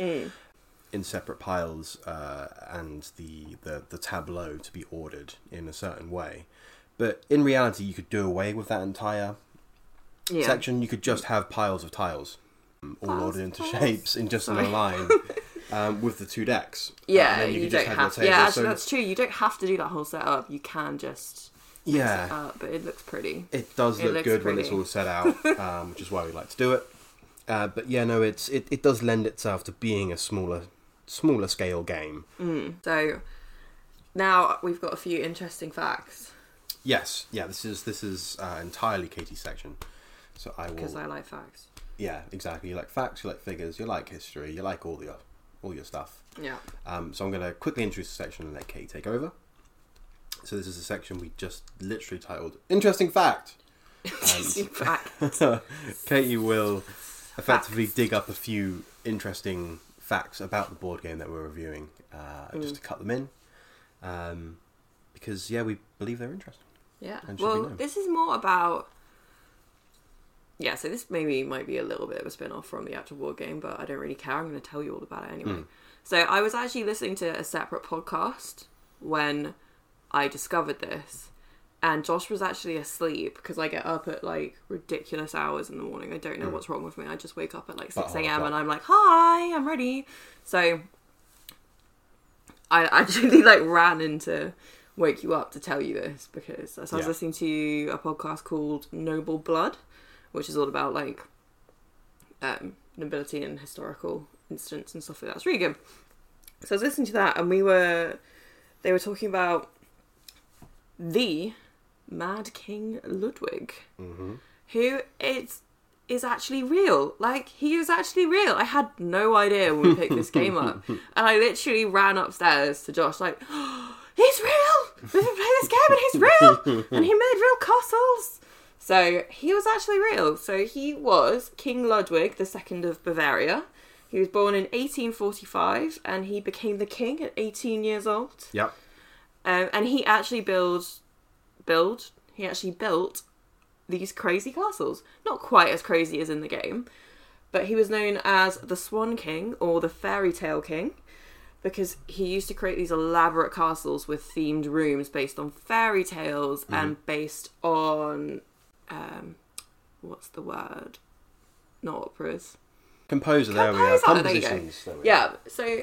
in 0.93 1.05
separate 1.05 1.39
piles 1.39 1.99
uh, 2.07 2.49
and 2.71 3.11
the, 3.17 3.57
the 3.63 3.83
the 3.91 3.99
tableau 3.99 4.57
to 4.57 4.73
be 4.73 4.85
ordered 4.91 5.35
in 5.53 5.69
a 5.69 5.73
certain 5.73 6.11
way. 6.11 6.47
But 6.99 7.25
in 7.29 7.43
reality, 7.45 7.85
you 7.85 7.95
could 7.95 8.09
do 8.11 8.27
away 8.27 8.53
with 8.55 8.69
that 8.69 8.81
entire 8.81 9.37
Yeah. 10.31 10.47
section. 10.47 10.81
You 10.83 10.89
could 10.89 11.03
just 11.03 11.25
have 11.25 11.51
piles 11.51 11.85
of 11.85 11.91
tiles, 11.91 12.39
um, 12.83 12.97
all 13.01 13.09
Piles 13.09 13.23
ordered 13.23 13.43
into 13.43 13.63
tiles? 13.63 13.71
shapes 13.73 14.17
in 14.17 14.29
just 14.29 14.49
in 14.49 14.57
a 14.57 14.69
line. 14.69 15.09
Um, 15.73 16.03
with 16.03 16.19
the 16.19 16.27
two 16.27 16.45
decks, 16.45 16.93
Uh, 16.93 17.05
Yeah, 17.09 17.33
and 17.33 17.41
then 17.43 17.55
you, 17.55 17.63
could 17.63 17.73
don't 17.73 17.87
have. 17.87 18.15
table. 18.15 18.29
Yeah, 18.29 18.37
actually, 18.43 18.63
So- 18.63 18.69
that's 18.69 18.87
true. 18.89 18.99
You 19.01 19.15
don't 19.17 19.31
have 19.31 19.59
to 19.59 19.67
do 19.67 19.77
that 19.79 19.87
whole 19.89 20.05
setup. 20.05 20.49
You 20.51 20.61
can 20.61 20.99
just 20.99 21.51
yeah. 21.85 22.27
it 22.27 22.31
up, 22.33 22.59
but 22.61 22.69
it 22.71 22.85
looks 22.85 23.03
pretty. 23.03 23.47
It 23.51 23.75
does 23.75 23.99
It 23.99 24.13
look 24.13 24.25
good 24.25 24.45
when 24.45 24.59
it's 24.59 24.69
all 24.71 24.85
set 24.85 25.07
out, 25.09 25.35
um, 25.59 25.91
which 25.91 26.03
is 26.03 26.11
why 26.13 26.25
we 26.27 26.33
like 26.33 26.51
to 26.51 26.57
do 26.57 26.73
it. 26.75 26.87
Uh, 27.49 27.67
but 27.67 27.89
yeah, 27.89 28.05
no, 28.05 28.21
it's 28.23 28.49
it, 28.51 28.69
it 28.71 28.83
does 28.83 29.03
lend 29.03 29.27
itself 29.27 29.65
to 29.65 29.73
being 29.73 30.13
a 30.13 30.17
smaller 30.19 30.65
smaller 31.07 31.49
scale 31.49 31.83
game. 31.83 32.25
So 32.85 33.21
now 34.15 34.59
we've 34.63 34.81
got 34.81 34.93
a 34.93 34.97
few 34.97 35.23
interesting 35.23 35.71
facts 35.71 36.31
Yes, 36.85 37.27
yeah, 37.33 37.47
this 37.47 37.65
is 37.65 37.83
this 37.85 38.05
is 38.05 38.37
uh, 38.39 38.59
entirely 38.61 39.09
Katie's 39.09 39.41
section. 39.41 39.77
So 40.45 40.53
I 40.59 40.67
will. 40.67 40.75
because 40.75 40.95
I 40.95 41.07
like 41.07 41.25
facts. 41.25 41.69
Yeah, 41.97 42.21
exactly. 42.31 42.69
You 42.69 42.77
like 42.77 42.91
facts, 42.91 43.25
you 43.25 43.31
like 43.31 43.41
figures, 43.41 43.79
you 43.79 43.87
like 43.87 44.11
history, 44.11 44.53
you 44.53 44.61
like 44.61 44.85
all 44.85 45.03
your 45.03 45.17
all 45.63 45.75
your 45.75 45.85
stuff. 45.85 46.23
Yeah. 46.39 46.57
Um, 46.85 47.15
so 47.15 47.25
I'm 47.25 47.31
going 47.31 47.43
to 47.43 47.53
quickly 47.53 47.83
introduce 47.83 48.15
the 48.15 48.23
section 48.23 48.45
and 48.45 48.55
let 48.55 48.69
Katie 48.69 48.87
take 48.87 49.07
over. 49.07 49.33
So 50.45 50.59
this 50.59 50.67
is 50.67 50.77
a 50.77 50.83
section 50.83 51.19
we 51.19 51.31
just 51.39 51.63
literally 51.81 52.21
titled 52.21 52.59
"Interesting 52.69 53.09
Fact." 53.09 53.55
Interesting 54.05 54.67
fact. 54.67 55.11
Katie 56.07 56.37
will 56.37 56.85
effectively 57.39 57.87
dig 57.87 58.13
up 58.13 58.29
a 58.29 58.35
few 58.35 58.85
interesting 59.03 59.81
facts 59.99 60.43
about 60.43 60.69
the 60.69 60.75
board 60.75 61.01
game 61.01 61.17
that 61.21 61.31
we're 61.31 61.45
reviewing, 61.45 61.89
uh, 62.13 62.49
just 62.61 62.75
to 62.75 62.81
cut 62.83 62.99
them 62.99 63.11
in, 63.11 63.31
um, 64.03 64.59
because 65.15 65.51
yeah, 65.51 65.63
we 65.63 65.79
believe 65.99 66.19
they're 66.19 66.31
interesting. 66.31 66.67
Yeah. 67.01 67.21
And 67.27 67.41
should 67.41 67.55
be 67.55 67.61
Well, 67.61 67.69
this 67.71 67.97
is 67.97 68.09
more 68.11 68.35
about. 68.35 68.89
Yeah, 70.59 70.77
so 70.77 70.89
this 70.89 71.11
maybe 71.11 71.43
might 71.43 71.67
be 71.67 71.79
a 71.79 71.83
little 71.83 72.07
bit 72.07 72.19
of 72.21 72.27
a 72.27 72.31
spin 72.31 72.53
off 72.53 72.67
from 72.67 72.85
the 72.85 72.95
actual 72.95 73.17
war 73.17 73.35
game, 73.35 73.59
but 73.61 73.81
I 73.81 73.85
don't 73.85 73.99
really 73.99 74.15
care. 74.15 74.35
I'm 74.37 74.49
going 74.51 74.61
to 74.61 74.71
tell 74.71 74.83
you 74.83 74.95
all 74.95 75.03
about 75.03 75.25
it 75.25 75.33
anyway. 75.33 75.51
Mm. 75.53 75.65
So 76.05 76.19
I 76.19 76.43
was 76.43 76.55
actually 76.55 76.85
listening 76.85 77.17
to 77.17 77.29
a 77.39 77.43
separate 77.43 77.83
podcast 77.83 78.67
when 79.01 79.55
I 80.13 80.29
discovered 80.29 80.79
this, 80.81 81.31
and 81.83 82.05
Josh 82.05 82.31
was 82.31 82.41
actually 82.41 82.77
asleep 82.77 83.35
because 83.37 83.59
I 83.59 83.67
get 83.69 83.85
up 83.85 84.07
at 84.07 84.23
like 84.23 84.57
ridiculous 84.69 85.35
hours 85.35 85.71
in 85.71 85.77
the 85.77 85.83
morning. 85.83 86.13
I 86.13 86.19
don't 86.19 86.39
know 86.39 86.49
what's 86.51 86.69
wrong 86.69 86.85
with 86.85 86.97
me. 86.97 87.07
I 87.07 87.17
just 87.17 87.35
wake 87.37 87.55
up 87.55 87.69
at 87.69 87.77
like 87.77 87.91
6 87.93 88.15
a.m. 88.15 88.43
and 88.45 88.55
I'm 88.55 88.69
like, 88.69 88.83
hi, 88.85 89.55
I'm 89.55 89.67
ready. 89.67 90.07
So 90.45 90.81
I 92.71 92.85
actually 92.93 93.43
like 93.43 93.61
ran 93.63 94.01
into 94.01 94.53
wake 94.97 95.23
you 95.25 95.35
up 95.35 95.51
to 95.53 95.61
tell 95.61 95.83
you 95.83 95.95
this 95.95 96.29
because 96.33 96.71
so 96.73 96.81
I 96.81 96.83
was 96.83 96.93
Yeah. 96.93 97.07
listening 97.09 97.33
to 97.33 97.89
a 97.93 97.99
podcast 97.99 98.45
called 98.45 98.87
Noble 98.93 99.39
Blood, 99.39 99.77
which 100.35 100.49
is 100.49 100.57
all 100.57 100.69
about 100.69 100.93
like 100.93 101.21
um, 102.43 102.75
nobility 102.97 103.43
and 103.43 103.61
historical 103.61 104.27
incidents 104.51 104.93
and 104.95 105.03
stuff 105.03 105.23
like 105.23 105.31
that. 105.31 105.37
It's 105.37 105.47
really 105.47 105.59
good. 105.59 105.77
So 106.65 106.75
I 106.75 106.77
was 106.77 106.83
listening 106.83 107.07
to 107.07 107.13
that, 107.15 107.39
and 107.39 107.49
we 107.49 107.63
were 107.63 108.19
they 108.83 108.93
were 108.93 108.99
talking 108.99 109.29
about 109.29 109.71
the 110.99 111.53
Mad 112.11 112.53
King 112.55 113.01
Ludwig, 113.05 113.73
Mm-hmm. 114.01 114.35
who 114.73 115.01
is 115.21 115.61
is 116.09 116.23
actually 116.25 116.63
real. 116.63 117.15
Like 117.19 117.49
he 117.49 117.75
is 117.75 117.89
actually 117.89 118.27
real. 118.27 118.53
I 118.55 118.65
had 118.65 118.89
no 118.99 119.37
idea 119.37 119.75
when 119.75 119.91
we 119.91 119.95
picked 119.95 120.15
this 120.17 120.31
game 120.31 120.57
up, 120.59 120.83
and 120.89 120.99
I 121.17 121.39
literally 121.39 121.85
ran 121.85 122.19
upstairs 122.19 122.83
to 122.85 122.93
Josh 122.93 123.21
like, 123.21 123.39
"He's 124.17 124.41
real. 124.43 124.79
We've 125.03 125.13
been 125.13 125.23
playing 125.23 125.57
this 125.61 125.69
game, 125.69 125.91
and 125.91 125.99
he's 126.13 126.21
real, 126.21 126.85
and 126.93 127.05
he 127.05 127.15
made 127.15 127.35
real 127.41 127.57
castles." 127.61 128.41
So 128.85 129.23
he 129.31 129.55
was 129.55 129.67
actually 129.67 129.99
real. 129.99 130.37
So 130.37 130.67
he 130.67 130.93
was 130.93 131.53
King 131.57 131.89
Ludwig 131.89 132.37
II 132.39 132.85
of 132.85 133.03
Bavaria. 133.03 133.63
He 134.11 134.19
was 134.19 134.29
born 134.29 134.55
in 134.55 134.65
1845 134.65 136.01
and 136.05 136.27
he 136.27 136.39
became 136.39 136.77
the 136.77 136.85
king 136.85 137.23
at 137.23 137.33
18 137.39 137.83
years 137.83 138.07
old. 138.07 138.49
Yep. 138.53 138.75
Um, 139.47 139.71
and 139.73 139.87
he 139.87 140.05
actually 140.05 140.43
build, 140.43 140.85
build. 141.65 142.11
He 142.35 142.47
actually 142.47 142.73
built 142.73 143.23
these 143.89 144.13
crazy 144.13 144.53
castles. 144.53 145.03
Not 145.25 145.39
quite 145.39 145.71
as 145.71 145.81
crazy 145.81 146.21
as 146.21 146.29
in 146.29 146.43
the 146.43 146.47
game, 146.49 146.85
but 147.53 147.65
he 147.65 147.75
was 147.75 147.89
known 147.89 148.21
as 148.23 148.59
the 148.59 148.77
Swan 148.77 149.17
King 149.17 149.55
or 149.61 149.81
the 149.81 149.89
Fairy 149.89 150.31
Tale 150.31 150.61
King 150.61 150.91
because 151.63 151.97
he 152.07 152.27
used 152.27 152.49
to 152.49 152.55
create 152.55 152.77
these 152.77 152.91
elaborate 152.91 153.55
castles 153.55 154.07
with 154.07 154.31
themed 154.35 154.67
rooms 154.67 155.09
based 155.09 155.39
on 155.39 155.51
fairy 155.51 156.05
tales 156.05 156.67
and 156.69 157.07
based 157.07 157.49
on 157.63 158.43
um, 158.91 159.37
what's 160.01 160.29
the 160.29 160.43
word? 160.43 160.99
Not 161.83 161.97
operas. 161.97 162.57
Composer, 163.09 163.53
there 163.53 163.73
we 163.73 163.79
are. 163.79 163.99
Composer. 163.99 164.23
Compositions. 164.23 164.85
There 164.85 164.97
we 164.97 165.05
Yeah, 165.05 165.33
so 165.47 165.83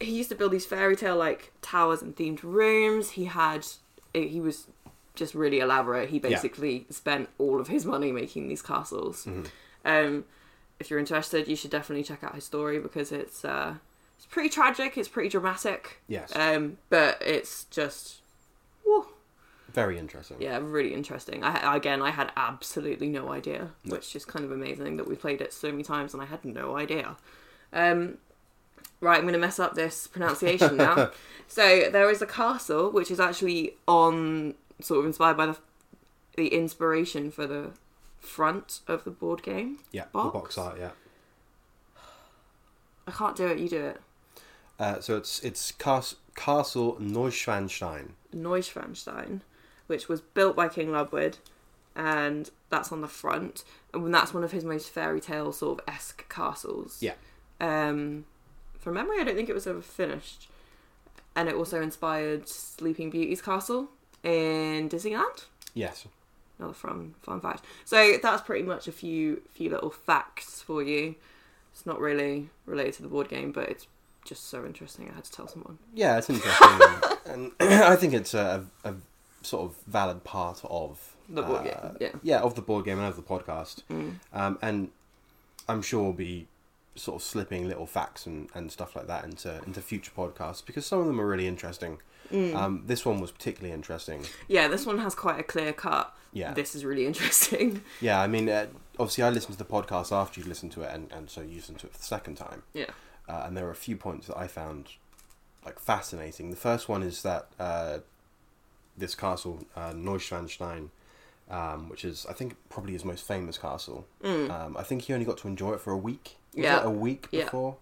he 0.00 0.12
used 0.12 0.28
to 0.30 0.34
build 0.34 0.52
these 0.52 0.66
fairy 0.66 0.96
tale 0.96 1.16
like 1.16 1.52
towers 1.62 2.02
and 2.02 2.16
themed 2.16 2.42
rooms. 2.42 3.10
He 3.10 3.26
had 3.26 3.66
he 4.12 4.40
was 4.40 4.66
just 5.14 5.34
really 5.34 5.60
elaborate. 5.60 6.10
He 6.10 6.18
basically 6.18 6.86
spent 6.90 7.28
all 7.38 7.60
of 7.60 7.68
his 7.68 7.84
money 7.84 8.12
making 8.12 8.48
these 8.48 8.62
castles. 8.62 9.24
Mm-hmm. 9.24 9.46
Um, 9.84 10.24
if 10.80 10.90
you're 10.90 10.98
interested, 10.98 11.46
you 11.46 11.56
should 11.56 11.70
definitely 11.70 12.04
check 12.04 12.24
out 12.24 12.34
his 12.34 12.44
story 12.44 12.80
because 12.80 13.12
it's 13.12 13.44
uh, 13.44 13.74
it's 14.16 14.26
pretty 14.26 14.48
tragic. 14.48 14.98
It's 14.98 15.08
pretty 15.08 15.28
dramatic. 15.28 16.00
Yes. 16.08 16.34
Um, 16.34 16.78
but 16.90 17.20
it's 17.20 17.64
just, 17.64 18.22
Very 19.74 19.98
interesting. 19.98 20.40
yeah, 20.40 20.58
really 20.62 20.94
interesting. 20.94 21.42
I 21.44 21.76
again, 21.76 22.00
I 22.00 22.10
had 22.10 22.32
absolutely 22.36 23.08
no 23.08 23.30
idea, 23.32 23.70
which 23.84 24.14
is 24.16 24.24
kind 24.24 24.44
of 24.44 24.52
amazing 24.52 24.96
that 24.96 25.08
we 25.08 25.16
played 25.16 25.40
it 25.40 25.52
so 25.52 25.70
many 25.70 25.82
times 25.82 26.14
and 26.14 26.22
I 26.22 26.26
had 26.26 26.44
no 26.44 26.76
idea. 26.76 27.16
Um, 27.72 28.18
right, 29.00 29.16
I'm 29.16 29.22
going 29.22 29.32
to 29.34 29.38
mess 29.40 29.58
up 29.58 29.74
this 29.74 30.06
pronunciation 30.06 30.76
now. 30.76 31.10
so 31.48 31.90
there 31.90 32.08
is 32.08 32.22
a 32.22 32.26
castle 32.26 32.90
which 32.90 33.10
is 33.10 33.18
actually 33.20 33.74
on, 33.88 34.54
sort 34.80 35.00
of 35.00 35.06
inspired 35.06 35.36
by 35.36 35.46
the 35.46 35.56
the 36.36 36.48
inspiration 36.48 37.30
for 37.30 37.46
the 37.46 37.70
front 38.18 38.80
of 38.88 39.04
the 39.04 39.10
board 39.10 39.42
game. 39.42 39.78
Yeah, 39.92 40.04
Box? 40.12 40.26
the 40.26 40.38
box 40.38 40.58
art, 40.58 40.78
yeah. 40.78 40.90
I 43.06 43.10
can't 43.10 43.36
do 43.36 43.46
it. 43.48 43.58
You 43.58 43.68
do 43.68 43.84
it. 43.86 44.00
Uh, 44.78 45.00
so 45.00 45.16
it's 45.16 45.40
it's 45.44 45.72
Cas- 45.72 46.16
Castle 46.34 46.96
Neuschwanstein. 47.00 48.10
Neuschwanstein, 48.34 49.40
which 49.86 50.08
was 50.08 50.20
built 50.20 50.56
by 50.56 50.68
King 50.68 50.92
Ludwig, 50.92 51.36
and 51.94 52.50
that's 52.70 52.92
on 52.92 53.00
the 53.00 53.08
front. 53.08 53.64
And 53.92 54.14
that's 54.14 54.34
one 54.34 54.44
of 54.44 54.52
his 54.52 54.64
most 54.64 54.90
fairy 54.90 55.20
tale 55.20 55.52
sort 55.52 55.80
of 55.80 55.88
esque 55.88 56.28
castles. 56.28 56.98
Yeah. 57.00 57.14
Um, 57.60 58.24
from 58.78 58.94
memory, 58.94 59.20
I 59.20 59.24
don't 59.24 59.36
think 59.36 59.48
it 59.48 59.54
was 59.54 59.66
ever 59.66 59.80
finished. 59.80 60.48
And 61.36 61.48
it 61.48 61.54
also 61.54 61.82
inspired 61.82 62.48
Sleeping 62.48 63.10
Beauty's 63.10 63.42
castle 63.42 63.90
in 64.22 64.88
Disneyland. 64.88 65.46
Yes. 65.74 66.06
Another 66.58 66.74
fun 66.74 67.14
fun 67.22 67.40
fact. 67.40 67.64
So 67.84 68.18
that's 68.22 68.42
pretty 68.42 68.62
much 68.62 68.86
a 68.86 68.92
few 68.92 69.42
few 69.50 69.70
little 69.70 69.90
facts 69.90 70.62
for 70.62 70.82
you. 70.82 71.16
It's 71.72 71.84
not 71.84 71.98
really 71.98 72.50
related 72.66 72.94
to 72.94 73.02
the 73.02 73.08
board 73.08 73.28
game, 73.28 73.50
but 73.50 73.68
it's 73.68 73.88
just 74.24 74.48
so 74.48 74.64
interesting. 74.64 75.10
I 75.10 75.14
had 75.16 75.24
to 75.24 75.32
tell 75.32 75.48
someone. 75.48 75.78
Yeah, 75.92 76.16
it's 76.18 76.30
interesting, 76.30 76.68
and 77.26 77.52
I 77.60 77.96
think 77.96 78.14
it's 78.14 78.34
a, 78.34 78.64
a 78.84 78.94
sort 79.44 79.64
of 79.70 79.76
valid 79.86 80.24
part 80.24 80.60
of 80.68 81.14
The 81.28 81.42
board 81.42 81.60
uh, 81.60 81.62
game, 81.62 81.96
yeah. 82.00 82.08
yeah, 82.22 82.40
of 82.40 82.54
the 82.54 82.62
board 82.62 82.84
game 82.84 82.98
and 82.98 83.06
of 83.08 83.16
the 83.16 83.22
podcast. 83.22 83.82
Mm. 83.90 84.14
Um, 84.32 84.58
and 84.62 84.90
I'm 85.68 85.82
sure 85.82 86.02
we'll 86.02 86.12
be 86.12 86.48
sort 86.96 87.16
of 87.16 87.22
slipping 87.22 87.66
little 87.66 87.86
facts 87.86 88.24
and, 88.26 88.48
and 88.54 88.70
stuff 88.70 88.94
like 88.94 89.08
that 89.08 89.24
into 89.24 89.60
into 89.66 89.80
future 89.80 90.12
podcasts 90.16 90.64
because 90.64 90.86
some 90.86 91.00
of 91.00 91.06
them 91.06 91.20
are 91.20 91.26
really 91.26 91.46
interesting. 91.46 91.98
Mm. 92.32 92.54
Um, 92.54 92.82
this 92.86 93.04
one 93.04 93.20
was 93.20 93.30
particularly 93.30 93.74
interesting. 93.74 94.24
Yeah, 94.48 94.68
this 94.68 94.86
one 94.86 94.98
has 94.98 95.14
quite 95.14 95.38
a 95.38 95.42
clear 95.42 95.72
cut. 95.72 96.14
Yeah. 96.32 96.52
This 96.54 96.74
is 96.74 96.84
really 96.84 97.06
interesting. 97.10 97.82
Yeah, 98.00 98.20
I 98.20 98.26
mean, 98.26 98.48
uh, 98.48 98.66
obviously, 98.98 99.24
I 99.24 99.30
listened 99.30 99.58
to 99.58 99.62
the 99.62 99.70
podcast 99.70 100.10
after 100.10 100.40
you 100.40 100.46
listened 100.46 100.72
to 100.72 100.82
it, 100.82 100.90
and, 100.92 101.12
and 101.12 101.28
so 101.28 101.42
you 101.42 101.56
listened 101.56 101.78
to 101.80 101.86
it 101.86 101.92
for 101.92 101.98
the 101.98 102.04
second 102.04 102.36
time. 102.36 102.62
Yeah. 102.72 102.86
uh, 103.28 103.44
and 103.46 103.56
there 103.56 103.66
are 103.66 103.70
a 103.70 103.76
few 103.76 103.96
points 103.96 104.26
that 104.28 104.38
I 104.38 104.46
found 104.46 104.88
like 105.64 105.78
fascinating. 105.78 106.50
The 106.50 106.56
first 106.56 106.88
one 106.88 107.02
is 107.02 107.22
that 107.22 107.48
uh, 107.58 107.98
this 108.96 109.14
castle, 109.14 109.64
uh, 109.76 109.92
Neuschwanstein, 109.92 110.88
um, 111.50 111.88
which 111.88 112.04
is 112.04 112.26
I 112.28 112.32
think 112.32 112.56
probably 112.70 112.92
his 112.92 113.04
most 113.04 113.26
famous 113.26 113.58
castle. 113.58 114.06
Um, 114.22 114.76
I 114.78 114.82
think 114.82 115.02
he 115.02 115.12
only 115.12 115.26
got 115.26 115.38
to 115.38 115.48
enjoy 115.48 115.72
it 115.72 115.80
for 115.80 115.92
a 115.92 115.96
week. 115.96 116.36
Was 116.54 116.60
Mm. 116.60 116.64
Yeah. 116.64 116.80
it 116.80 116.86
a 116.86 116.90
week 116.90 117.28
Yeah. 117.30 117.44
before. 117.44 117.76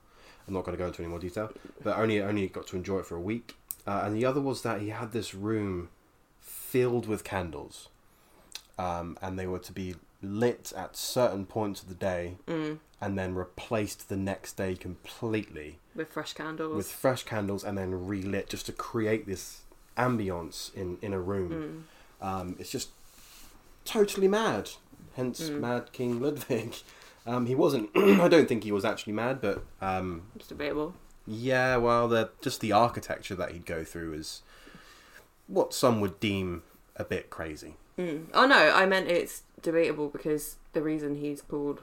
I'm 0.48 0.54
not 0.54 0.64
going 0.64 0.76
to 0.76 0.82
go 0.82 0.86
into 0.88 1.02
any 1.02 1.08
more 1.10 1.18
detail, 1.20 1.50
but 1.84 1.96
only 1.98 2.20
only 2.20 2.48
got 2.48 2.66
to 2.68 2.76
enjoy 2.76 2.98
it 3.00 3.06
for 3.06 3.16
a 3.16 3.20
week. 3.20 3.54
Uh, 3.86 4.02
and 4.04 4.16
the 4.16 4.24
other 4.24 4.40
was 4.40 4.62
that 4.62 4.80
he 4.80 4.88
had 4.90 5.12
this 5.12 5.34
room 5.34 5.88
filled 6.40 7.06
with 7.06 7.22
candles, 7.24 7.88
um, 8.78 9.16
and 9.22 9.38
they 9.38 9.46
were 9.46 9.58
to 9.58 9.72
be 9.72 9.94
lit 10.22 10.72
at 10.76 10.96
certain 10.96 11.44
points 11.46 11.82
of 11.82 11.88
the 11.88 11.94
day, 11.94 12.36
Mm. 12.46 12.78
and 13.00 13.18
then 13.18 13.34
replaced 13.34 14.08
the 14.08 14.16
next 14.16 14.56
day 14.56 14.74
completely 14.76 15.78
With 15.94 16.08
fresh 16.12 16.32
candles. 16.32 16.76
with 16.76 16.90
fresh 16.90 17.24
candles 17.24 17.64
and 17.64 17.76
then 17.76 18.06
relit 18.06 18.48
just 18.48 18.66
to 18.66 18.72
create 18.72 19.26
this 19.26 19.61
ambience 19.96 20.74
in 20.74 20.98
in 21.02 21.12
a 21.12 21.20
room. 21.20 21.86
Mm. 22.22 22.26
Um, 22.26 22.56
it's 22.58 22.70
just 22.70 22.90
totally 23.84 24.28
mad. 24.28 24.70
Hence, 25.16 25.50
Mm. 25.50 25.60
Mad 25.60 25.92
King 25.92 26.20
Ludwig. 26.20 26.74
Um, 27.26 27.46
he 27.46 27.54
wasn't. 27.54 27.90
I 27.96 28.28
don't 28.28 28.48
think 28.48 28.64
he 28.64 28.72
was 28.72 28.84
actually 28.84 29.12
mad, 29.12 29.40
but 29.40 29.62
um, 29.80 30.22
It's 30.34 30.48
debatable. 30.48 30.94
yeah. 31.26 31.76
Well, 31.76 32.08
the 32.08 32.30
just 32.40 32.60
the 32.60 32.72
architecture 32.72 33.34
that 33.36 33.52
he'd 33.52 33.66
go 33.66 33.84
through 33.84 34.14
is 34.14 34.42
what 35.46 35.74
some 35.74 36.00
would 36.00 36.18
deem 36.20 36.62
a 36.96 37.04
bit 37.04 37.30
crazy. 37.30 37.76
Mm. 37.98 38.26
Oh 38.34 38.46
no, 38.46 38.72
I 38.74 38.86
meant 38.86 39.08
it's 39.08 39.42
debatable 39.60 40.08
because 40.08 40.56
the 40.72 40.82
reason 40.82 41.16
he's 41.16 41.42
called 41.42 41.82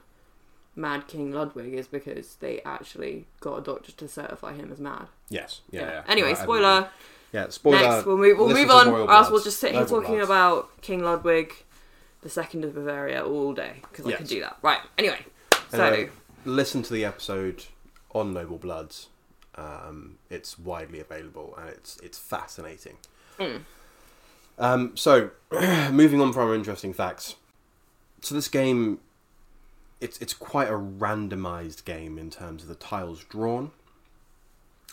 Mad 0.76 1.08
King 1.08 1.32
Ludwig 1.32 1.74
is 1.74 1.88
because 1.88 2.36
they 2.42 2.62
actually 2.64 3.28
got 3.42 3.60
a 3.60 3.62
doctor 3.62 3.92
to 3.92 4.08
certify 4.08 4.54
him 4.54 4.72
as 4.72 4.80
mad. 4.80 5.08
Yes. 5.30 5.62
Yeah. 5.70 5.82
yeah. 5.82 6.04
Anyway, 6.08 6.30
Right, 6.30 6.40
I 6.40 6.44
spoiler. 6.44 6.90
Agree. 7.30 7.40
Yeah. 7.42 7.50
Spoiler. 7.50 7.78
Next, 7.82 8.06
we'll 8.06 8.18
move. 8.18 8.38
We'll 8.38 8.50
move 8.50 8.70
on, 8.70 8.88
or 8.88 9.12
else 9.12 9.30
we'll 9.30 9.42
just 9.44 9.60
sit 9.60 9.72
here 9.72 9.82
Noble 9.82 10.02
talking 10.02 10.16
Bloods. 10.16 10.30
about 10.30 10.82
King 10.82 11.04
Ludwig, 11.04 11.54
the 12.22 12.30
second 12.30 12.64
of 12.66 12.74
Bavaria, 12.76 13.24
all 13.26 13.54
day 13.54 13.78
because 13.90 14.06
I 14.06 14.10
Yes. 14.10 14.18
can 14.20 14.28
do 14.28 14.40
that. 14.42 14.58
Right. 14.62 14.80
Anyway, 14.98 15.26
so 15.72 15.84
Anyway, 15.84 16.10
listen 16.46 16.82
to 16.84 16.94
the 16.94 17.06
episode 17.06 17.66
on 18.14 18.34
Noble 18.34 18.58
Bloods. 18.58 19.08
Um, 19.56 20.18
it's 20.30 20.58
widely 20.58 21.00
available 21.00 21.54
and 21.60 21.70
it's 21.70 21.98
it's 22.02 22.18
fascinating. 22.18 22.98
Mm. 23.40 23.62
Um, 24.58 24.98
so, 24.98 25.32
moving 25.92 26.20
on 26.20 26.34
from 26.34 26.50
our 26.50 26.56
interesting 26.56 26.92
facts. 26.94 27.36
So 28.22 28.36
this 28.36 28.50
game, 28.50 29.00
it's 30.02 30.18
it's 30.20 30.34
quite 30.34 30.68
a 30.68 30.74
randomized 30.74 31.86
game 31.86 32.18
in 32.18 32.30
terms 32.30 32.64
of 32.64 32.70
the 32.70 32.76
tiles 32.76 33.24
drawn, 33.24 33.72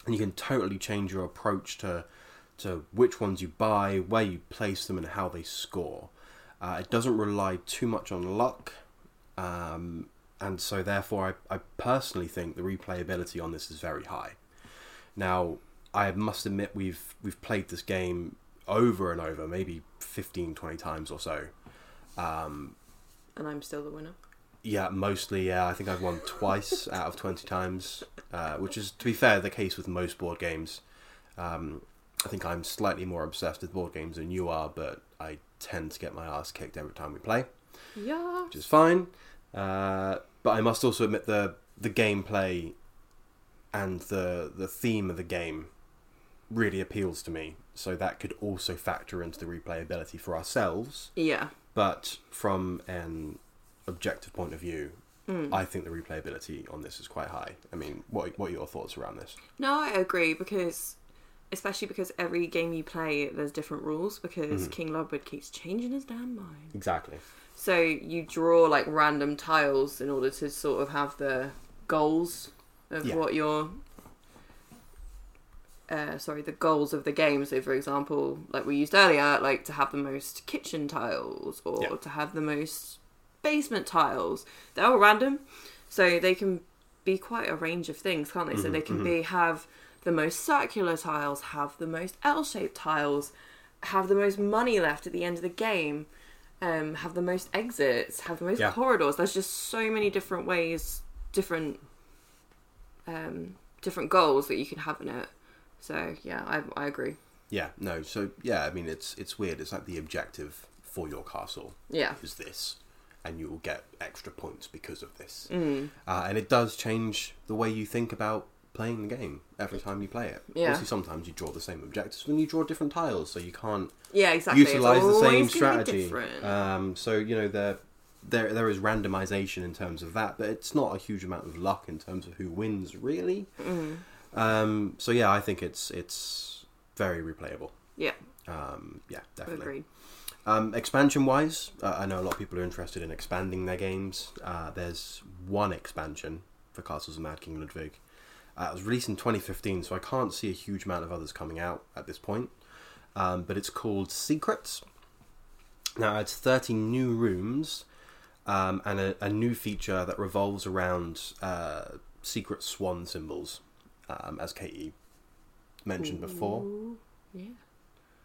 and 0.05 0.15
you 0.15 0.21
can 0.21 0.33
totally 0.33 0.79
change 0.79 1.13
your 1.13 1.25
approach 1.25 1.79
to 1.79 2.05
to 2.59 2.85
which 2.93 3.21
ones 3.21 3.43
you 3.43 3.49
buy, 3.49 3.99
where 3.99 4.23
you 4.23 4.41
place 4.49 4.87
them, 4.87 4.99
and 4.99 5.09
how 5.09 5.29
they 5.29 5.43
score. 5.43 6.09
Uh, 6.61 6.79
it 6.81 6.91
doesn't 6.91 7.17
rely 7.17 7.59
too 7.67 7.87
much 7.87 8.11
on 8.11 8.39
luck. 8.39 8.73
Um, 9.37 10.09
and 10.41 10.61
so 10.61 10.83
therefore 10.83 11.37
I, 11.51 11.57
I 11.57 11.61
personally 11.77 12.29
think 12.29 12.57
the 12.57 12.63
replayability 12.63 13.43
on 13.43 13.53
this 13.53 13.71
is 13.71 13.81
very 13.81 14.05
high. 14.05 14.33
Now, 15.15 15.59
I 15.95 16.11
must 16.13 16.45
admit 16.47 16.71
we've 16.75 17.15
we've 17.23 17.41
played 17.41 17.69
this 17.69 17.83
game 17.83 18.37
over 18.69 19.13
and 19.13 19.21
over, 19.21 19.47
maybe 19.47 19.83
15, 20.01 20.55
20 20.55 20.77
times 20.77 21.11
or 21.11 21.21
so. 21.21 21.47
Um, 22.19 22.77
and 23.37 23.47
I'm 23.47 23.63
still 23.63 23.85
the 23.85 23.91
winner. 23.91 24.15
yeah, 24.63 24.89
mostly, 24.91 25.47
yeah. 25.47 25.67
I 25.67 25.73
think 25.73 25.89
I've 25.89 26.03
won 26.03 26.21
twice 26.27 26.89
out 26.89 27.07
of 27.07 27.17
20 27.17 27.47
times, 27.47 28.03
uh, 28.33 28.57
which 28.57 28.77
is, 28.77 28.91
to 28.93 29.05
be 29.05 29.13
fair, 29.13 29.41
the 29.41 29.51
case 29.51 29.77
with 29.77 29.87
most 29.87 30.19
board 30.19 30.39
games. 30.39 30.81
Um, 31.39 31.83
I 32.27 32.29
think 32.29 32.45
I'm 32.45 32.65
slightly 32.65 33.05
more 33.05 33.23
obsessed 33.23 33.63
with 33.63 33.73
board 33.73 33.95
games 33.95 34.17
than 34.17 34.33
you 34.33 34.49
are, 34.49 34.69
but 34.69 35.01
I 35.21 35.39
tend 35.61 35.93
to 35.93 36.01
get 36.01 36.13
my 36.13 36.27
ass 36.27 36.51
kicked 36.51 36.77
every 36.77 36.93
time 36.93 37.13
we 37.13 37.21
play 37.21 37.45
Yeah. 37.95 38.45
which 38.47 38.57
is 38.57 38.67
fine. 38.67 39.07
Uh, 39.55 40.17
but 40.43 40.51
I 40.51 40.61
must 40.61 40.83
also 40.85 41.05
admit 41.05 41.27
the 41.27 41.55
the 41.81 41.89
gameplay 41.91 42.73
and 43.73 44.01
the 44.01 44.51
the 44.55 44.67
theme 44.67 45.09
of 45.09 45.17
the 45.17 45.23
game 45.23 45.67
really 46.51 46.81
appeals 46.81 47.23
to 47.23 47.31
me. 47.31 47.55
So 47.75 47.95
that 47.97 48.19
could 48.19 48.35
also 48.41 48.75
factor 48.75 49.23
into 49.23 49.39
the 49.39 49.47
replayability 49.47 50.19
for 50.19 50.37
ourselves. 50.37 51.11
Yeah. 51.15 51.49
But 51.75 52.19
from 52.31 52.83
an 52.89 53.39
objective 53.87 54.33
point 54.33 54.53
of 54.53 54.61
view, 54.61 54.91
Mm. 55.29 55.53
I 55.53 55.65
think 55.65 55.85
the 55.85 55.91
replayability 55.91 56.73
on 56.73 56.83
this 56.83 57.01
is 57.01 57.09
quite 57.09 57.29
high. 57.31 57.57
I 57.73 57.77
mean, 57.77 58.05
what 58.11 58.39
what 58.39 58.51
are 58.51 58.53
your 58.53 58.67
thoughts 58.67 58.97
around 58.97 59.19
this? 59.19 59.37
No, 59.59 59.81
I 59.81 59.91
agree 59.91 60.35
because 60.35 60.95
especially 61.53 61.89
because 61.89 62.13
every 62.19 62.47
game 62.47 62.73
you 62.73 62.83
play, 62.85 63.29
there's 63.29 63.53
different 63.53 63.83
rules 63.85 64.19
because 64.19 64.63
Mm-hmm. 64.63 64.71
King 64.71 64.93
Ludwig 64.93 65.25
keeps 65.25 65.49
changing 65.51 65.93
his 65.93 66.05
damn 66.05 66.35
mind. 66.37 66.71
Exactly. 66.75 67.19
So 67.55 67.81
you 67.81 68.23
draw 68.23 68.65
like 68.67 68.85
random 68.87 69.37
tiles 69.37 70.01
in 70.01 70.11
order 70.11 70.31
to 70.31 70.51
sort 70.51 70.83
of 70.83 70.91
have 70.91 71.17
the 71.19 71.51
goals 71.89 72.51
of 72.91 73.07
Yeah. 73.07 73.15
what 73.17 73.35
your 73.35 73.71
uh, 75.89 76.19
sorry, 76.19 76.43
the 76.43 76.53
goals 76.53 76.93
of 76.93 77.05
the 77.05 77.13
game. 77.13 77.45
So, 77.45 77.61
for 77.61 77.73
example, 77.73 78.41
like 78.53 78.67
we 78.67 78.77
used 78.77 78.95
earlier, 78.95 79.39
like 79.41 79.65
to 79.67 79.73
have 79.73 79.93
the 79.93 79.99
most 79.99 80.45
kitchen 80.47 80.89
tiles 80.89 81.63
or 81.65 81.81
Yeah. 81.83 81.97
to 81.97 82.09
have 82.11 82.35
the 82.35 82.41
most 82.41 82.99
basement 83.43 83.87
tiles. 83.87 84.45
They're 84.75 84.87
all 84.87 84.99
random, 84.99 85.41
so 85.89 86.19
they 86.19 86.35
can 86.35 86.61
be 87.05 87.19
quite 87.19 87.49
a 87.49 87.55
range 87.55 87.89
of 87.89 87.97
things, 87.97 88.33
can't 88.33 88.49
they? 88.49 88.61
so 88.61 88.69
they 88.69 88.81
can 88.81 89.05
be 89.05 89.23
have 89.23 89.69
the 90.07 90.13
most 90.13 90.39
circular 90.45 90.97
tiles, 90.97 91.41
have 91.57 91.77
the 91.79 91.87
most 91.87 92.17
L-shaped 92.23 92.77
tiles, 92.77 93.33
have 93.83 94.07
the 94.07 94.15
most 94.15 94.39
money 94.39 94.79
left 94.79 95.05
at 95.07 95.13
the 95.13 95.25
end 95.25 95.37
of 95.37 95.43
the 95.43 95.49
game, 95.49 96.07
um, 96.63 96.95
have 96.95 97.15
the 97.15 97.21
most 97.23 97.51
exits, 97.53 98.21
have 98.21 98.39
the 98.39 98.45
most 98.45 98.61
Yeah. 98.61 98.71
corridors. 98.71 99.17
There's 99.17 99.35
just 99.35 99.51
so 99.51 99.91
many 99.91 100.09
different 100.09 100.47
ways, 100.47 101.03
different, 101.33 101.81
um, 103.09 103.57
different 103.83 104.11
goals 104.11 104.47
that 104.49 104.57
you 104.57 104.65
can 104.67 104.79
have 104.79 105.01
in 105.01 105.09
it. 105.09 105.29
So 105.81 106.17
yeah, 106.23 106.43
I 106.47 106.63
I 106.81 106.87
agree. 106.87 107.17
Yeah. 107.51 107.71
No. 107.79 108.03
So 108.03 108.31
yeah, 108.43 108.65
I 108.65 108.71
mean, 108.71 108.89
it's 108.89 109.15
it's 109.17 109.39
weird. 109.39 109.61
It's 109.61 109.73
like 109.73 109.87
the 109.87 109.99
objective 109.99 110.67
for 110.83 111.09
your 111.09 111.23
castle 111.25 111.75
Yeah. 111.91 112.15
is 112.23 112.35
this, 112.35 112.77
and 113.25 113.39
you 113.39 113.49
will 113.49 113.59
get 113.59 113.85
extra 114.01 114.33
points 114.33 114.67
because 114.67 115.03
of 115.03 115.17
this. 115.19 115.49
Mm. 115.51 115.91
Uh, 116.07 116.25
and 116.29 116.39
it 116.39 116.49
does 116.49 116.77
change 116.77 117.35
the 117.49 117.55
way 117.55 117.71
you 117.71 117.85
think 117.87 118.13
about 118.13 118.47
playing 118.77 119.09
the 119.09 119.17
game 119.17 119.41
every 119.59 119.79
time 119.81 120.03
you 120.03 120.09
play 120.09 120.29
it. 120.29 120.43
Yeah. 120.55 120.65
Obviously, 120.67 120.87
sometimes 120.87 121.27
you 121.27 121.33
draw 121.33 121.51
the 121.51 121.61
same 121.61 121.83
objectives 121.83 122.27
when 122.27 122.39
you 122.39 122.47
draw 122.47 122.63
different 122.63 122.93
tiles, 122.93 123.31
so 123.33 123.39
you 123.41 123.53
can't 123.53 123.91
Yeah, 124.13 124.33
exactly. 124.33 124.63
Utilize 124.63 125.03
the 125.03 125.21
same 125.21 125.49
strategy. 125.49 126.13
Um, 126.43 126.95
so 126.95 127.17
you 127.19 127.35
know 127.37 127.49
there, 127.49 127.79
there 128.29 128.53
there 128.53 128.69
is 128.69 128.79
randomization 128.79 129.65
in 129.65 129.73
terms 129.75 130.03
of 130.03 130.13
that, 130.15 130.39
but 130.39 130.49
it's 130.49 130.75
not 130.75 130.95
a 130.95 130.99
huge 130.99 131.25
amount 131.25 131.45
of 131.47 131.57
luck 131.57 131.85
in 131.89 131.99
terms 131.99 132.27
of 132.27 132.35
who 132.35 132.49
wins 132.51 132.95
really. 132.95 133.47
Mm. 133.61 133.97
Um, 134.35 134.95
so 134.99 135.11
yeah, 135.13 135.31
I 135.31 135.41
think 135.41 135.63
it's 135.63 135.91
it's 135.91 136.67
very 136.97 137.23
replayable. 137.23 137.71
yeah, 137.97 138.13
Um, 138.49 139.01
yeah, 139.09 139.21
definitely. 139.35 139.63
agreed. 139.67 139.85
Um, 140.47 140.75
expansion 140.75 141.27
wise, 141.27 141.73
uh, 141.83 141.97
I 141.99 142.07
know 142.07 142.21
a 142.21 142.23
lot 142.23 142.35
of 142.35 142.39
people 142.39 142.59
are 142.59 142.63
interested 142.63 143.03
in 143.03 143.11
expanding 143.11 143.67
their 143.67 143.77
games. 143.77 144.33
Uh, 144.45 144.71
there's 144.71 145.23
one 145.49 145.73
expansion 145.73 146.43
for 146.73 146.83
Castles 146.83 147.17
of 147.17 147.23
Mad 147.25 147.41
King 147.41 147.59
Ludwig. 147.59 147.99
Uh, 148.57 148.69
it 148.71 148.75
was 148.75 148.83
released 148.85 149.09
in 149.09 149.17
2015, 149.17 149.83
so 149.83 149.95
I 149.95 149.99
can't 149.99 150.33
see 150.33 150.49
a 150.49 150.53
huge 150.55 150.85
amount 150.85 151.05
of 151.05 151.13
others 151.13 151.33
coming 151.33 151.59
out 151.59 151.85
at 151.95 152.07
this 152.07 152.19
point. 152.19 152.51
Um, 153.15 153.43
but 153.43 153.57
it's 153.57 153.71
called 153.71 154.11
Secrets. 154.11 154.83
Now, 155.99 156.19
it's 156.19 156.37
30 156.37 156.75
new 156.75 157.13
rooms 157.13 157.85
um, 158.47 158.83
and 158.85 159.01
a, 159.01 159.17
a 159.21 159.29
new 159.29 159.55
feature 159.55 160.05
that 160.05 160.19
revolves 160.19 160.67
around 160.67 161.33
uh, 161.43 161.85
secret 162.23 162.63
swan 162.63 163.07
symbols, 163.07 163.61
um, 164.09 164.39
as 164.41 164.53
Katie 164.53 164.93
mentioned 165.85 166.21
before. 166.21 166.65
Yeah. 167.35 167.45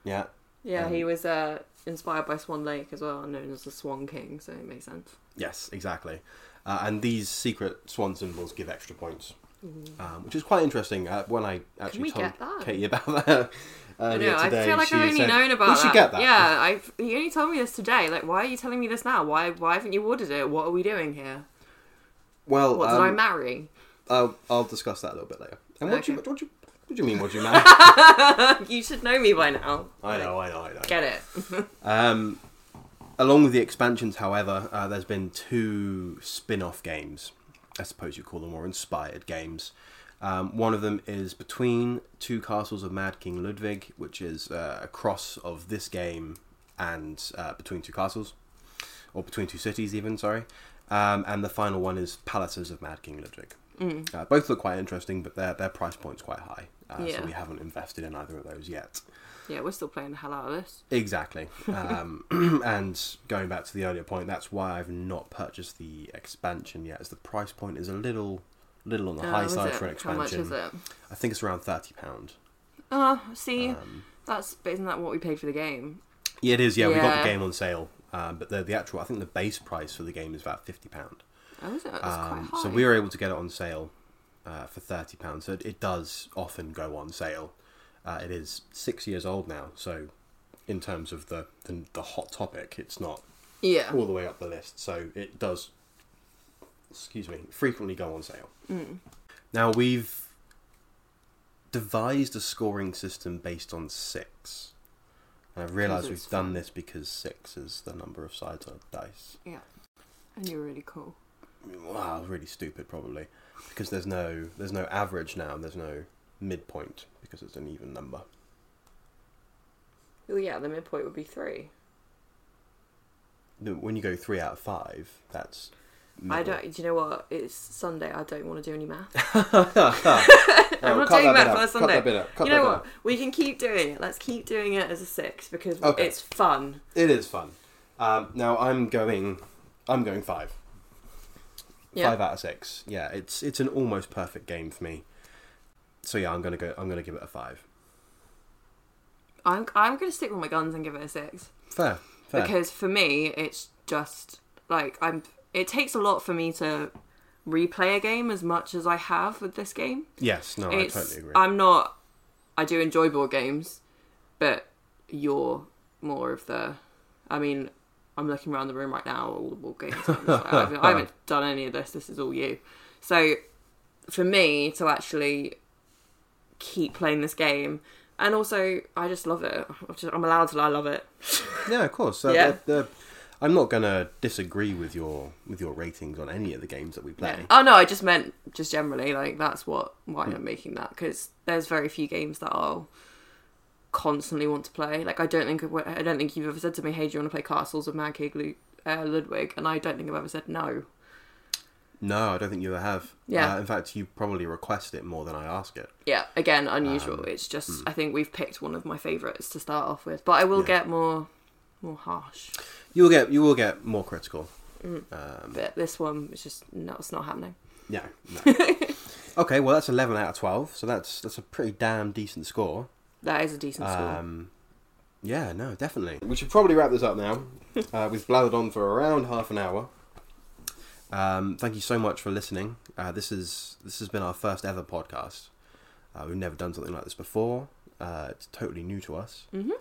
Yeah, 0.04 0.26
Yeah, 0.64 0.86
Um, 0.86 0.94
he 0.94 1.04
was 1.04 1.26
uh, 1.26 1.60
inspired 1.86 2.26
by 2.26 2.38
Swan 2.38 2.66
Lake 2.66 2.90
as 2.92 3.02
well, 3.02 3.26
known 3.28 3.52
as 3.52 3.64
the 3.64 3.72
Swan 3.72 4.08
King, 4.08 4.40
so 4.40 4.52
it 4.52 4.66
makes 4.66 4.86
sense. 4.86 5.16
Yes, 5.36 5.70
exactly. 5.72 6.22
Uh, 6.66 6.80
and 6.84 7.02
these 7.02 7.30
secret 7.30 7.90
swan 7.90 8.16
symbols 8.16 8.52
give 8.52 8.70
extra 8.70 8.96
points, 8.96 9.34
um, 9.64 10.24
which 10.26 10.36
is 10.36 10.44
quite 10.44 10.64
interesting. 10.64 11.08
Uh, 11.08 11.24
when 11.26 11.46
I 11.46 11.62
actually 11.80 12.12
told? 12.12 12.34
Katie 12.64 12.86
about 12.86 13.06
that 13.26 13.52
I 14.00 14.16
earlier 14.16 14.32
know. 14.32 14.38
I 14.38 14.50
feel 14.50 14.78
like 14.78 14.92
I've 14.92 15.02
only 15.02 15.18
said, 15.18 15.28
known 15.28 15.52
about 15.52 15.68
that. 15.68 15.78
should 15.80 15.94
get 15.94 16.12
that. 16.12 16.22
Yeah, 16.22 16.60
I've. 16.60 16.92
You 16.98 17.18
only 17.18 17.30
told 17.30 17.52
me 17.52 17.58
this 17.60 17.72
today. 17.76 18.10
Like, 18.10 18.24
why 18.24 18.42
are 18.42 18.46
you 18.46 18.58
telling 18.58 18.80
me 18.80 18.88
this 18.88 19.06
now? 19.06 19.24
Why? 19.24 19.52
Why 19.52 19.76
haven't 19.76 19.94
you 19.94 20.04
ordered 20.04 20.32
it? 20.32 20.50
What 20.50 20.66
are 20.66 20.72
we 20.72 20.82
doing 20.84 21.14
here? 21.14 21.46
Well, 22.48 22.78
What 22.78 22.90
did 22.90 23.00
I 23.00 23.10
um, 23.10 23.16
marry? 23.16 23.70
I'll, 24.10 24.36
I'll 24.50 24.64
discuss 24.64 25.02
that 25.02 25.12
a 25.12 25.14
little 25.14 25.30
bit 25.30 25.40
later. 25.40 25.58
And 25.80 25.90
what 25.90 26.04
do 26.04 26.12
you, 26.12 26.18
what 26.18 26.38
do 26.38 26.46
you, 26.46 26.52
what 26.88 26.98
do 26.98 27.02
you 27.02 27.08
mean? 27.08 27.20
What 27.20 27.32
do 27.32 27.38
you 27.38 27.44
mean? 27.44 28.66
you 28.78 28.84
should 28.84 29.04
know 29.04 29.18
me 29.20 29.32
by 29.34 29.52
now. 29.52 29.86
I 30.04 30.18
know, 30.18 30.40
I 30.40 30.50
know, 30.50 30.62
I 30.64 30.74
know. 30.74 30.82
Get 30.88 31.04
it? 31.04 31.66
Um, 31.84 32.40
along 33.18 33.44
with 33.44 33.54
the 33.54 33.60
expansions, 33.60 34.18
however, 34.18 34.68
uh, 34.72 34.88
there's 34.88 35.06
been 35.06 35.30
two 35.30 36.20
spin-off 36.22 36.84
games. 36.84 37.32
I 37.82 37.84
suppose 37.84 38.16
you 38.16 38.24
call 38.24 38.40
them 38.42 38.52
more 38.52 38.66
inspired 38.66 39.26
games. 39.26 39.72
Um, 40.22 40.56
one 40.56 40.76
of 40.76 40.82
them 40.82 41.02
is 41.08 41.34
between 41.34 42.02
two 42.20 42.40
castles 42.42 42.84
of 42.84 42.92
Mad 42.92 43.20
King 43.20 43.42
Ludwig, 43.42 43.88
which 43.98 44.22
is 44.22 44.52
uh, 44.52 44.80
a 44.84 44.88
cross 44.88 45.38
of 45.44 45.68
this 45.70 45.90
game 45.90 46.36
and 46.78 47.22
uh, 47.38 47.54
between 47.54 47.82
two 47.82 47.92
castles, 47.92 48.34
or 49.16 49.24
between 49.24 49.48
two 49.48 49.58
cities, 49.58 49.96
even. 49.96 50.18
Sorry. 50.20 50.44
Um, 50.92 51.26
and 51.28 51.44
the 51.44 51.50
final 51.50 51.82
one 51.82 51.98
is 51.98 52.18
Palaces 52.26 52.70
of 52.70 52.82
Mad 52.84 53.02
King 53.02 53.20
Ludwig. 53.22 53.56
Mm. 53.80 54.14
Uh, 54.14 54.26
both 54.26 54.48
look 54.48 54.60
quite 54.60 54.78
interesting, 54.78 55.24
but 55.24 55.36
their 55.36 55.56
their 55.56 55.70
price 55.70 55.96
point's 55.96 56.22
quite 56.22 56.40
high, 56.40 56.68
uh, 56.90 57.04
Yeah. 57.04 57.18
so 57.18 57.26
we 57.26 57.32
haven't 57.32 57.62
invested 57.62 58.04
in 58.04 58.14
either 58.16 58.38
of 58.38 58.44
those 58.44 58.70
yet. 58.70 59.02
Yeah, 59.50 59.62
we're 59.62 59.72
still 59.72 59.88
playing 59.88 60.12
the 60.12 60.18
hell 60.18 60.34
out 60.34 60.46
of 60.50 60.52
this. 60.54 60.84
Exactly. 60.92 61.48
Um, 61.68 62.24
and 62.66 63.00
going 63.28 63.48
back 63.50 63.66
to 63.66 63.74
the 63.74 63.86
earlier 63.86 64.04
point, 64.04 64.28
that's 64.28 64.52
why 64.52 64.78
I've 64.80 64.90
not 64.90 65.30
purchased 65.30 65.78
the 65.78 66.10
expansion 66.14 66.86
yet, 66.86 67.02
as 67.02 67.10
the 67.10 67.16
price 67.18 67.52
point 67.52 67.78
is 67.78 67.88
a 67.90 67.94
little 67.94 68.42
little 68.86 69.10
on 69.10 69.16
the 69.18 69.24
Uh, 69.28 69.32
high 69.32 69.48
side 69.48 69.70
it? 69.70 69.76
for 69.76 69.86
an 69.86 69.92
expansion. 69.92 70.18
How 70.18 70.24
much 70.24 70.34
is 70.34 70.52
it? 70.52 70.72
I 71.12 71.16
think 71.16 71.32
it's 71.32 71.44
around 71.44 71.62
thirty 71.62 71.94
pound. 71.94 72.34
Oh, 72.92 73.22
see, 73.34 73.70
Um, 73.70 74.04
that's 74.26 74.54
but 74.56 74.74
isn't 74.74 74.86
that 74.86 75.00
what 75.00 75.12
we 75.12 75.18
paid 75.18 75.40
for 75.40 75.46
the 75.46 75.52
game? 75.54 76.02
yeah, 76.42 76.56
it 76.56 76.60
is. 76.60 76.78
Yeah, 76.78 76.88
we 76.88 76.96
got 76.96 77.24
the 77.24 77.30
game 77.30 77.42
on 77.42 77.54
sale, 77.54 77.90
um, 78.14 78.38
but 78.38 78.50
the 78.50 78.64
the 78.64 78.74
actual 78.74 79.00
I 79.00 79.04
think 79.06 79.20
the 79.20 79.26
base 79.26 79.60
price 79.60 79.96
for 79.96 80.04
the 80.04 80.12
game 80.12 80.34
is 80.36 80.42
about 80.42 80.66
fifty 80.66 80.90
pound. 80.90 81.24
Oh, 81.64 81.76
is 81.76 81.86
it? 81.86 81.92
That's 81.92 82.04
Um, 82.06 82.30
quite 82.30 82.46
high. 82.60 82.64
so 82.64 82.70
we 82.70 82.84
were 82.86 82.96
able 82.96 83.10
to 83.10 83.18
get 83.18 83.30
it 83.32 83.38
on 83.38 83.50
sale 83.50 83.92
uh, 84.46 84.66
for 84.66 84.80
thirty 84.80 85.16
pounds. 85.18 85.46
So 85.46 85.54
it, 85.54 85.66
it 85.66 85.80
does 85.80 86.28
often 86.36 86.72
go 86.72 86.98
on 86.98 87.12
sale. 87.12 87.54
Uh, 88.06 88.20
it 88.24 88.32
is 88.32 88.62
six 88.72 89.06
years 89.06 89.26
old 89.26 89.48
now, 89.48 89.68
so 89.76 90.08
in 90.68 90.80
terms 90.80 91.12
of 91.12 91.28
the, 91.28 91.46
the 91.66 91.84
the 91.94 92.02
hot 92.02 92.32
topic, 92.32 92.76
it's 92.78 93.00
not 93.00 93.22
yeah. 93.62 93.92
all 93.94 94.06
the 94.06 94.14
way 94.14 94.26
up 94.26 94.40
the 94.40 94.48
list. 94.48 94.80
So 94.80 95.10
it 95.16 95.38
does, 95.38 95.70
excuse 96.90 97.30
me, 97.30 97.40
frequently 97.50 97.96
go 97.96 98.16
on 98.16 98.24
sale. 98.24 98.50
Mm. 98.72 98.98
Now 99.54 99.72
we've 99.72 100.28
devised 101.72 102.36
a 102.36 102.42
scoring 102.42 102.94
system 102.94 103.38
based 103.38 103.74
on 103.74 103.90
six. 103.90 104.72
And 105.56 105.64
I've 105.64 105.76
realised 105.76 106.10
we've 106.10 106.30
done 106.30 106.54
this 106.54 106.70
because 106.70 107.10
six 107.10 107.58
is 107.58 107.82
the 107.82 107.94
number 107.94 108.24
of 108.24 108.34
sides 108.34 108.68
on 108.68 108.76
a 108.76 108.96
dice. 108.96 109.38
Yeah. 109.46 109.60
And 110.36 110.48
you're 110.48 110.62
really 110.62 110.84
cool. 110.86 111.16
Wow, 111.86 112.24
really 112.28 112.46
stupid 112.46 112.88
probably. 112.88 113.28
Because 113.70 113.90
there's 113.90 114.08
no 114.08 114.50
there's 114.58 114.72
no 114.72 114.86
average 114.86 115.36
now 115.36 115.54
and 115.54 115.64
there's 115.64 115.76
no 115.76 116.06
midpoint 116.42 117.06
because 117.22 117.42
it's 117.42 117.56
an 117.56 117.68
even 117.68 117.94
number. 117.94 118.22
Well, 120.28 120.40
yeah, 120.40 120.60
the 120.60 120.70
midpoint 120.70 121.04
would 121.06 121.14
be 121.14 121.24
three. 121.24 121.70
The- 123.60 123.76
When 123.76 123.96
you 123.96 124.02
go 124.02 124.16
three 124.16 124.40
out 124.40 124.54
of 124.54 124.60
five, 124.60 125.10
that's 125.32 125.72
I 126.30 126.40
middle. 126.40 126.54
don't. 126.56 126.74
Do 126.74 126.82
you 126.82 126.88
know 126.88 126.96
what? 126.96 127.26
It's 127.30 127.54
Sunday. 127.54 128.12
I 128.12 128.24
don't 128.24 128.46
want 128.46 128.64
to 128.64 128.70
do 128.70 128.76
any 128.76 128.86
math. 128.86 129.12
I'm 130.84 130.98
not 130.98 131.10
doing 131.10 131.34
that 131.34 131.48
for 131.48 131.56
Cut 131.56 131.70
Sunday. 131.70 131.94
that 131.96 132.04
bit 132.04 132.16
out. 132.16 132.36
Cut 132.36 132.48
you 132.48 132.54
know 132.54 132.58
that 132.58 132.62
bit 132.64 132.68
what? 132.70 132.76
out. 132.80 132.86
We 133.04 133.18
can 133.18 133.32
keep 133.32 133.60
doing 133.60 133.90
it. 133.92 134.02
Let's 134.02 134.18
keep 134.18 134.46
doing 134.46 134.74
it 134.74 134.90
as 134.90 135.02
a 135.02 135.06
six 135.06 135.48
because 135.48 135.82
Okay. 135.82 136.08
it's 136.08 136.22
fun. 136.22 136.82
It 136.96 137.10
is 137.10 137.28
fun. 137.28 137.52
Um, 138.00 138.30
now 138.34 138.58
I'm 138.58 138.88
going. 138.90 139.40
I'm 139.88 140.04
going 140.04 140.22
five. 140.22 140.54
Yeah. 141.94 142.10
Five 142.10 142.22
out 142.22 142.34
of 142.34 142.40
six. 142.40 142.84
Yeah, 142.88 143.10
it's 143.10 143.44
it's 143.44 143.60
an 143.60 143.68
almost 143.68 144.10
perfect 144.10 144.46
game 144.48 144.72
for 144.72 144.84
me. 144.84 145.04
So 146.04 146.18
yeah, 146.18 146.34
I'm 146.34 146.42
gonna 146.42 146.58
go. 146.58 146.74
I'm 146.78 146.90
gonna 146.90 147.04
give 147.04 147.16
it 147.16 147.24
a 147.24 147.28
five. 147.28 147.64
I'm 149.46 149.66
I'm 149.76 149.98
gonna 149.98 150.12
stick 150.12 150.30
with 150.32 150.40
my 150.40 150.48
guns 150.48 150.76
and 150.76 150.84
give 150.84 150.96
it 150.96 151.02
a 151.02 151.08
six 151.08 151.50
Fair. 151.70 151.98
Fair. 152.28 152.42
because 152.44 152.70
for 152.70 152.88
me 152.88 153.28
it's 153.38 153.70
just 153.86 154.40
like 154.70 154.98
I'm. 155.02 155.24
It 155.54 155.68
takes 155.68 155.94
a 155.96 156.00
lot 156.00 156.24
for 156.24 156.34
me 156.34 156.54
to 156.54 156.92
replay 157.48 157.98
a 157.98 158.00
game 158.00 158.32
as 158.32 158.44
much 158.44 158.74
as 158.74 158.88
I 158.88 158.96
have 158.96 159.42
with 159.42 159.56
this 159.56 159.74
game. 159.74 160.06
yes. 160.20 160.58
No, 160.58 160.70
it's 160.70 160.96
I 160.96 161.00
totally 161.02 161.20
agree. 161.20 161.34
I'm 161.36 161.58
not. 161.58 161.98
I 162.58 162.66
do 162.66 162.80
enjoy 162.80 163.10
board 163.10 163.32
games, 163.32 163.82
but 164.40 164.68
you're 165.10 165.66
more 166.02 166.32
of 166.32 166.46
the. 166.46 166.76
I 167.30 167.40
mean, 167.40 167.70
I'm 168.18 168.28
looking 168.28 168.54
around 168.54 168.68
the 168.68 168.74
room 168.74 168.94
right 168.94 169.06
now. 169.06 169.30
All 169.30 169.50
the 169.50 169.56
board 169.56 169.80
games. 169.80 169.96
I, 170.08 170.48
haven't, 170.52 170.78
I 170.78 170.90
haven't 170.90 171.12
done 171.26 171.44
any 171.44 171.66
of 171.66 171.74
this. 171.74 171.92
This 171.92 172.10
is 172.10 172.20
all 172.20 172.34
you. 172.34 172.60
So, 173.00 173.36
for 174.10 174.24
me 174.24 174.72
to 174.72 174.88
actually 174.88 175.56
keep 176.62 176.94
playing 176.94 177.20
this 177.22 177.34
game, 177.34 177.82
and 178.20 178.34
also 178.36 178.82
I 178.96 179.08
just 179.10 179.26
love 179.28 179.44
it. 179.44 179.66
I'm 179.90 179.96
just- 179.96 180.14
I'm 180.14 180.24
allowed 180.24 180.48
to. 180.50 180.60
I 180.60 180.68
love 180.68 180.86
it. 180.86 181.06
yeah, 181.70 181.84
of 181.84 181.92
course. 181.92 182.24
Uh, 182.24 182.32
Yeah. 182.32 182.52
the- 182.52 182.74
the- 182.74 182.88
I'm 183.44 183.56
not 183.56 183.72
gonna 183.72 184.10
disagree 184.22 184.74
with 184.76 184.94
your 184.94 185.34
with 185.48 185.60
your 185.60 185.74
ratings 185.74 186.20
on 186.20 186.30
any 186.30 186.54
of 186.54 186.62
the 186.62 186.68
games 186.68 186.94
that 186.94 187.04
we 187.04 187.12
play. 187.12 187.36
Yeah. 187.40 187.46
Oh 187.50 187.64
no, 187.64 187.74
I 187.74 187.86
just 187.86 188.04
meant 188.04 188.36
just 188.54 188.72
generally 188.72 189.14
like 189.14 189.40
that's 189.40 189.66
what 189.66 189.96
why 190.06 190.26
I'm 190.26 190.44
making 190.44 190.76
that 190.76 190.90
because 190.92 191.30
there's 191.46 191.66
very 191.68 191.90
few 191.90 192.06
games 192.08 192.38
that 192.40 192.52
I'll 192.56 192.88
constantly 193.92 194.48
want 194.48 194.66
to 194.66 194.72
play. 194.72 195.04
Like 195.04 195.20
I 195.20 195.26
don't 195.26 195.46
think 195.48 195.64
I 195.88 196.02
don't 196.04 196.18
think 196.18 196.36
you've 196.38 196.48
ever 196.48 196.60
said 196.60 196.74
to 196.76 196.84
me, 196.84 196.92
"Hey, 196.92 197.08
do 197.08 197.14
you 197.14 197.20
want 197.20 197.32
to 197.32 197.36
play 197.36 197.42
Castles 197.42 197.88
of 197.88 197.96
Mad 197.96 198.14
King 198.14 198.56
uh, 198.86 199.04
Ludwig?" 199.06 199.54
And 199.58 199.68
I 199.68 199.80
don't 199.80 199.98
think 199.98 200.10
I've 200.10 200.16
ever 200.16 200.30
said 200.30 200.48
no. 200.48 200.84
No, 202.04 202.32
I 202.34 202.38
don't 202.40 202.50
think 202.50 202.64
you 202.64 202.74
ever 202.74 202.84
have. 202.84 203.14
Yeah. 203.28 203.54
Uh, 203.56 203.60
in 203.60 203.66
fact, 203.68 203.96
you 203.96 204.06
probably 204.08 204.48
request 204.48 204.96
it 204.96 205.04
more 205.06 205.24
than 205.24 205.36
I 205.36 205.46
ask 205.46 205.78
it. 205.78 205.88
Yeah, 206.08 206.26
again, 206.36 206.68
unusual. 206.68 207.20
Um, 207.20 207.26
it's 207.28 207.48
just 207.48 207.84
I 207.86 207.94
think 207.94 208.14
we've 208.14 208.32
picked 208.34 208.60
one 208.62 208.74
of 208.74 208.86
my 208.86 208.98
favourites 208.98 209.50
to 209.50 209.60
start 209.60 209.86
off 209.88 210.06
with, 210.06 210.26
but 210.26 210.34
I 210.34 210.44
will 210.46 210.62
Yeah. 210.62 210.68
get 210.68 210.88
more 210.90 211.28
more 211.84 211.96
harsh. 211.98 212.50
You 212.94 213.04
will 213.04 213.10
get 213.12 213.32
you 213.32 213.42
will 213.42 213.56
get 213.56 213.86
more 213.86 214.04
critical. 214.04 214.48
Mm. 214.84 215.04
Um, 215.12 215.52
But 215.54 215.76
this 215.76 216.00
one 216.00 216.30
is 216.34 216.42
just 216.42 216.64
no, 216.74 216.96
it's 216.98 217.12
not 217.12 217.26
happening. 217.26 217.54
yeah. 217.88 218.08
no. 218.46 218.56
okay, 219.38 219.60
well 219.60 219.76
that's 219.76 219.90
eleven 219.90 220.18
out 220.18 220.30
of 220.30 220.36
twelve, 220.36 220.76
so 220.76 220.88
that's 220.88 221.22
that's 221.22 221.38
a 221.38 221.42
pretty 221.44 221.72
damn 221.72 222.12
decent 222.12 222.48
score. 222.48 222.88
That 223.22 223.44
is 223.46 223.54
a 223.54 223.58
decent 223.60 223.88
score. 223.88 224.08
Um, 224.08 224.50
yeah, 225.22 225.52
no, 225.54 225.76
definitely. 225.76 226.18
We 226.28 226.36
should 226.36 226.50
probably 226.50 226.74
wrap 226.74 226.90
this 226.90 227.04
up 227.04 227.16
now. 227.16 227.44
uh, 227.94 228.10
we've 228.12 228.26
blathered 228.26 228.56
on 228.56 228.72
for 228.72 228.96
around 228.96 229.26
half 229.26 229.52
an 229.52 229.60
hour. 229.60 229.88
Um, 231.12 231.58
thank 231.58 231.76
you 231.76 231.82
so 231.82 232.00
much 232.00 232.22
for 232.22 232.32
listening. 232.32 232.78
Uh, 232.98 233.12
this 233.12 233.32
is 233.32 233.78
this 233.84 234.00
has 234.00 234.08
been 234.10 234.22
our 234.22 234.34
first 234.34 234.64
ever 234.66 234.84
podcast. 234.84 235.50
Uh, 236.16 236.26
we've 236.28 236.36
never 236.38 236.56
done 236.56 236.74
something 236.74 236.94
like 236.94 237.04
this 237.04 237.14
before. 237.14 237.68
Uh, 238.00 238.28
it's 238.32 238.48
totally 238.52 238.84
new 238.84 239.00
to 239.02 239.16
us. 239.16 239.46
Mhm. 239.54 239.72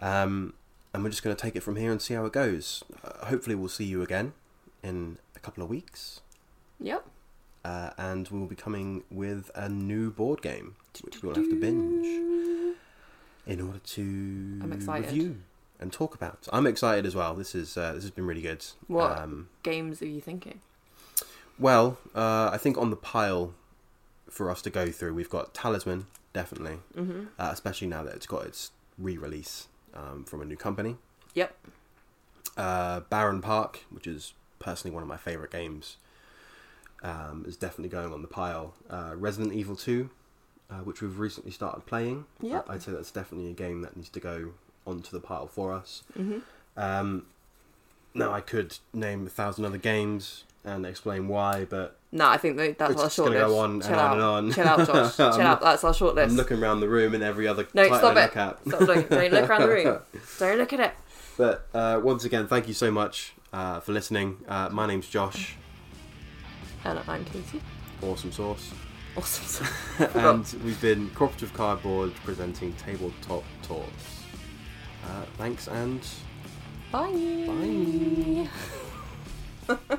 Um, 0.00 0.54
and 0.92 1.02
we're 1.04 1.10
just 1.10 1.22
going 1.22 1.34
to 1.36 1.40
take 1.40 1.56
it 1.56 1.62
from 1.62 1.76
here 1.76 1.90
and 1.92 2.00
see 2.00 2.14
how 2.14 2.24
it 2.26 2.32
goes. 2.32 2.82
Uh, 3.04 3.26
hopefully, 3.26 3.54
we'll 3.54 3.68
see 3.68 3.84
you 3.84 4.02
again 4.02 4.32
in 4.82 5.18
a 5.34 5.38
couple 5.40 5.62
of 5.62 5.68
weeks. 5.68 6.20
Yep. 6.80 7.04
Uh, 7.64 7.90
and 7.98 8.28
we 8.28 8.38
will 8.38 8.46
be 8.46 8.54
coming 8.56 9.02
with 9.10 9.50
a 9.54 9.68
new 9.68 10.10
board 10.10 10.40
game, 10.42 10.76
which 11.02 11.22
we'll 11.22 11.34
have 11.34 11.48
to 11.48 11.60
binge 11.60 12.06
in 13.46 13.60
order 13.60 13.78
to 13.80 14.02
I'm 14.62 14.72
excited. 14.72 15.10
review 15.10 15.42
and 15.80 15.92
talk 15.92 16.14
about. 16.14 16.46
I'm 16.52 16.66
excited 16.66 17.04
as 17.06 17.14
well. 17.14 17.34
This 17.34 17.54
is 17.54 17.76
uh, 17.76 17.92
this 17.92 18.02
has 18.04 18.10
been 18.10 18.26
really 18.26 18.42
good. 18.42 18.64
What? 18.86 19.18
Um, 19.18 19.48
Games 19.62 20.00
are 20.02 20.06
you 20.06 20.20
thinking? 20.20 20.60
well, 21.58 21.98
uh, 22.14 22.50
I 22.52 22.58
think 22.58 22.76
on 22.78 22.90
the 22.90 22.96
pile 22.96 23.54
for 24.30 24.50
us 24.50 24.60
to 24.62 24.70
go 24.70 24.90
through, 24.90 25.14
we've 25.14 25.30
got 25.30 25.54
Talisman, 25.54 26.06
definitely, 26.32 26.78
Mm-hmm. 26.96 27.24
uh, 27.38 27.48
especially 27.52 27.86
now 27.88 28.02
that 28.02 28.14
it's 28.14 28.26
got 28.26 28.44
its 28.46 28.72
re-release 28.98 29.68
um, 29.94 30.24
from 30.24 30.42
a 30.42 30.44
new 30.44 30.56
company. 30.56 30.96
Yep. 31.34 31.54
Uh, 32.56 33.00
Bärenpark, 33.10 33.76
which 33.90 34.06
is 34.06 34.32
personally 34.58 34.94
one 34.94 35.02
of 35.02 35.08
my 35.08 35.16
favorite 35.16 35.50
games, 35.50 35.96
um, 37.02 37.44
is 37.46 37.56
definitely 37.56 37.88
going 37.90 38.12
on 38.12 38.22
the 38.22 38.28
pile. 38.28 38.74
Uh, 38.90 39.12
Resident 39.16 39.52
Evil 39.54 39.76
2, 39.76 40.10
uh, 40.70 40.74
which 40.78 41.00
we've 41.02 41.18
recently 41.18 41.50
started 41.52 41.86
playing. 41.86 42.24
Yep. 42.40 42.66
I- 42.68 42.74
I'd 42.74 42.82
say 42.82 42.92
that's 42.92 43.10
definitely 43.10 43.50
a 43.50 43.54
game 43.54 43.82
that 43.82 43.96
needs 43.96 44.08
to 44.10 44.20
go 44.20 44.52
onto 44.86 45.10
the 45.10 45.20
pile 45.20 45.46
for 45.46 45.72
us. 45.72 46.02
Mm-hmm. 46.18 46.38
Um, 46.76 47.26
now, 48.14 48.32
I 48.32 48.40
could 48.40 48.78
name 48.92 49.26
a 49.26 49.30
thousand 49.30 49.64
other 49.64 49.78
games 49.78 50.44
and 50.64 50.84
explain 50.84 51.28
why, 51.28 51.64
but 51.64 51.96
No, 52.12 52.28
I 52.28 52.38
think 52.38 52.56
that, 52.56 52.78
that's 52.78 52.92
It's 52.94 53.02
our 53.02 53.10
short 53.10 53.30
list. 53.30 53.46
go 53.46 53.58
on 53.58 53.80
Chill 53.80 53.90
and 53.90 54.00
on 54.00 54.12
and 54.12 54.22
on. 54.22 54.52
Chill 54.52 54.66
out, 54.66 54.86
Josh. 54.86 55.16
Chill 55.16 55.40
out. 55.40 55.60
That's 55.60 55.84
our 55.84 55.94
short 55.94 56.14
list. 56.14 56.30
I'm 56.30 56.36
looking 56.36 56.62
around 56.62 56.80
the 56.80 56.88
room 56.88 57.14
and 57.14 57.22
every 57.22 57.46
other 57.46 57.66
No, 57.74 57.88
title 57.88 57.98
stop 57.98 58.16
it. 58.16 58.68
Stop 58.68 58.86
doing. 58.86 59.06
Don't 59.08 59.32
look 59.32 59.48
around 59.50 59.62
the 59.62 59.68
room. 59.68 59.98
Don't 60.38 60.58
look 60.58 60.72
at 60.72 60.80
it. 60.80 60.92
But 61.36 61.66
uh, 61.74 62.00
once 62.02 62.24
again, 62.24 62.48
thank 62.48 62.66
you 62.68 62.74
so 62.74 62.90
much 62.90 63.34
uh, 63.52 63.80
for 63.80 63.92
listening. 63.92 64.38
Uh, 64.48 64.70
my 64.72 64.86
name's 64.86 65.08
Josh. 65.08 65.56
And 66.84 66.98
I'm 67.06 67.24
Katie. 67.26 67.60
Awesome 68.02 68.32
sauce. 68.32 68.70
Awesome. 69.16 69.66
Sauce. 69.66 70.14
and 70.14 70.64
we've 70.64 70.80
been 70.80 71.10
Cooperative 71.10 71.52
Cardboard 71.52 72.14
presenting 72.24 72.72
Tabletop 72.74 73.44
Talks. 73.62 74.15
Uh, 75.04 75.24
thanks 75.38 75.68
and 75.68 76.00
Bye. 76.92 78.48
bye. 79.68 79.86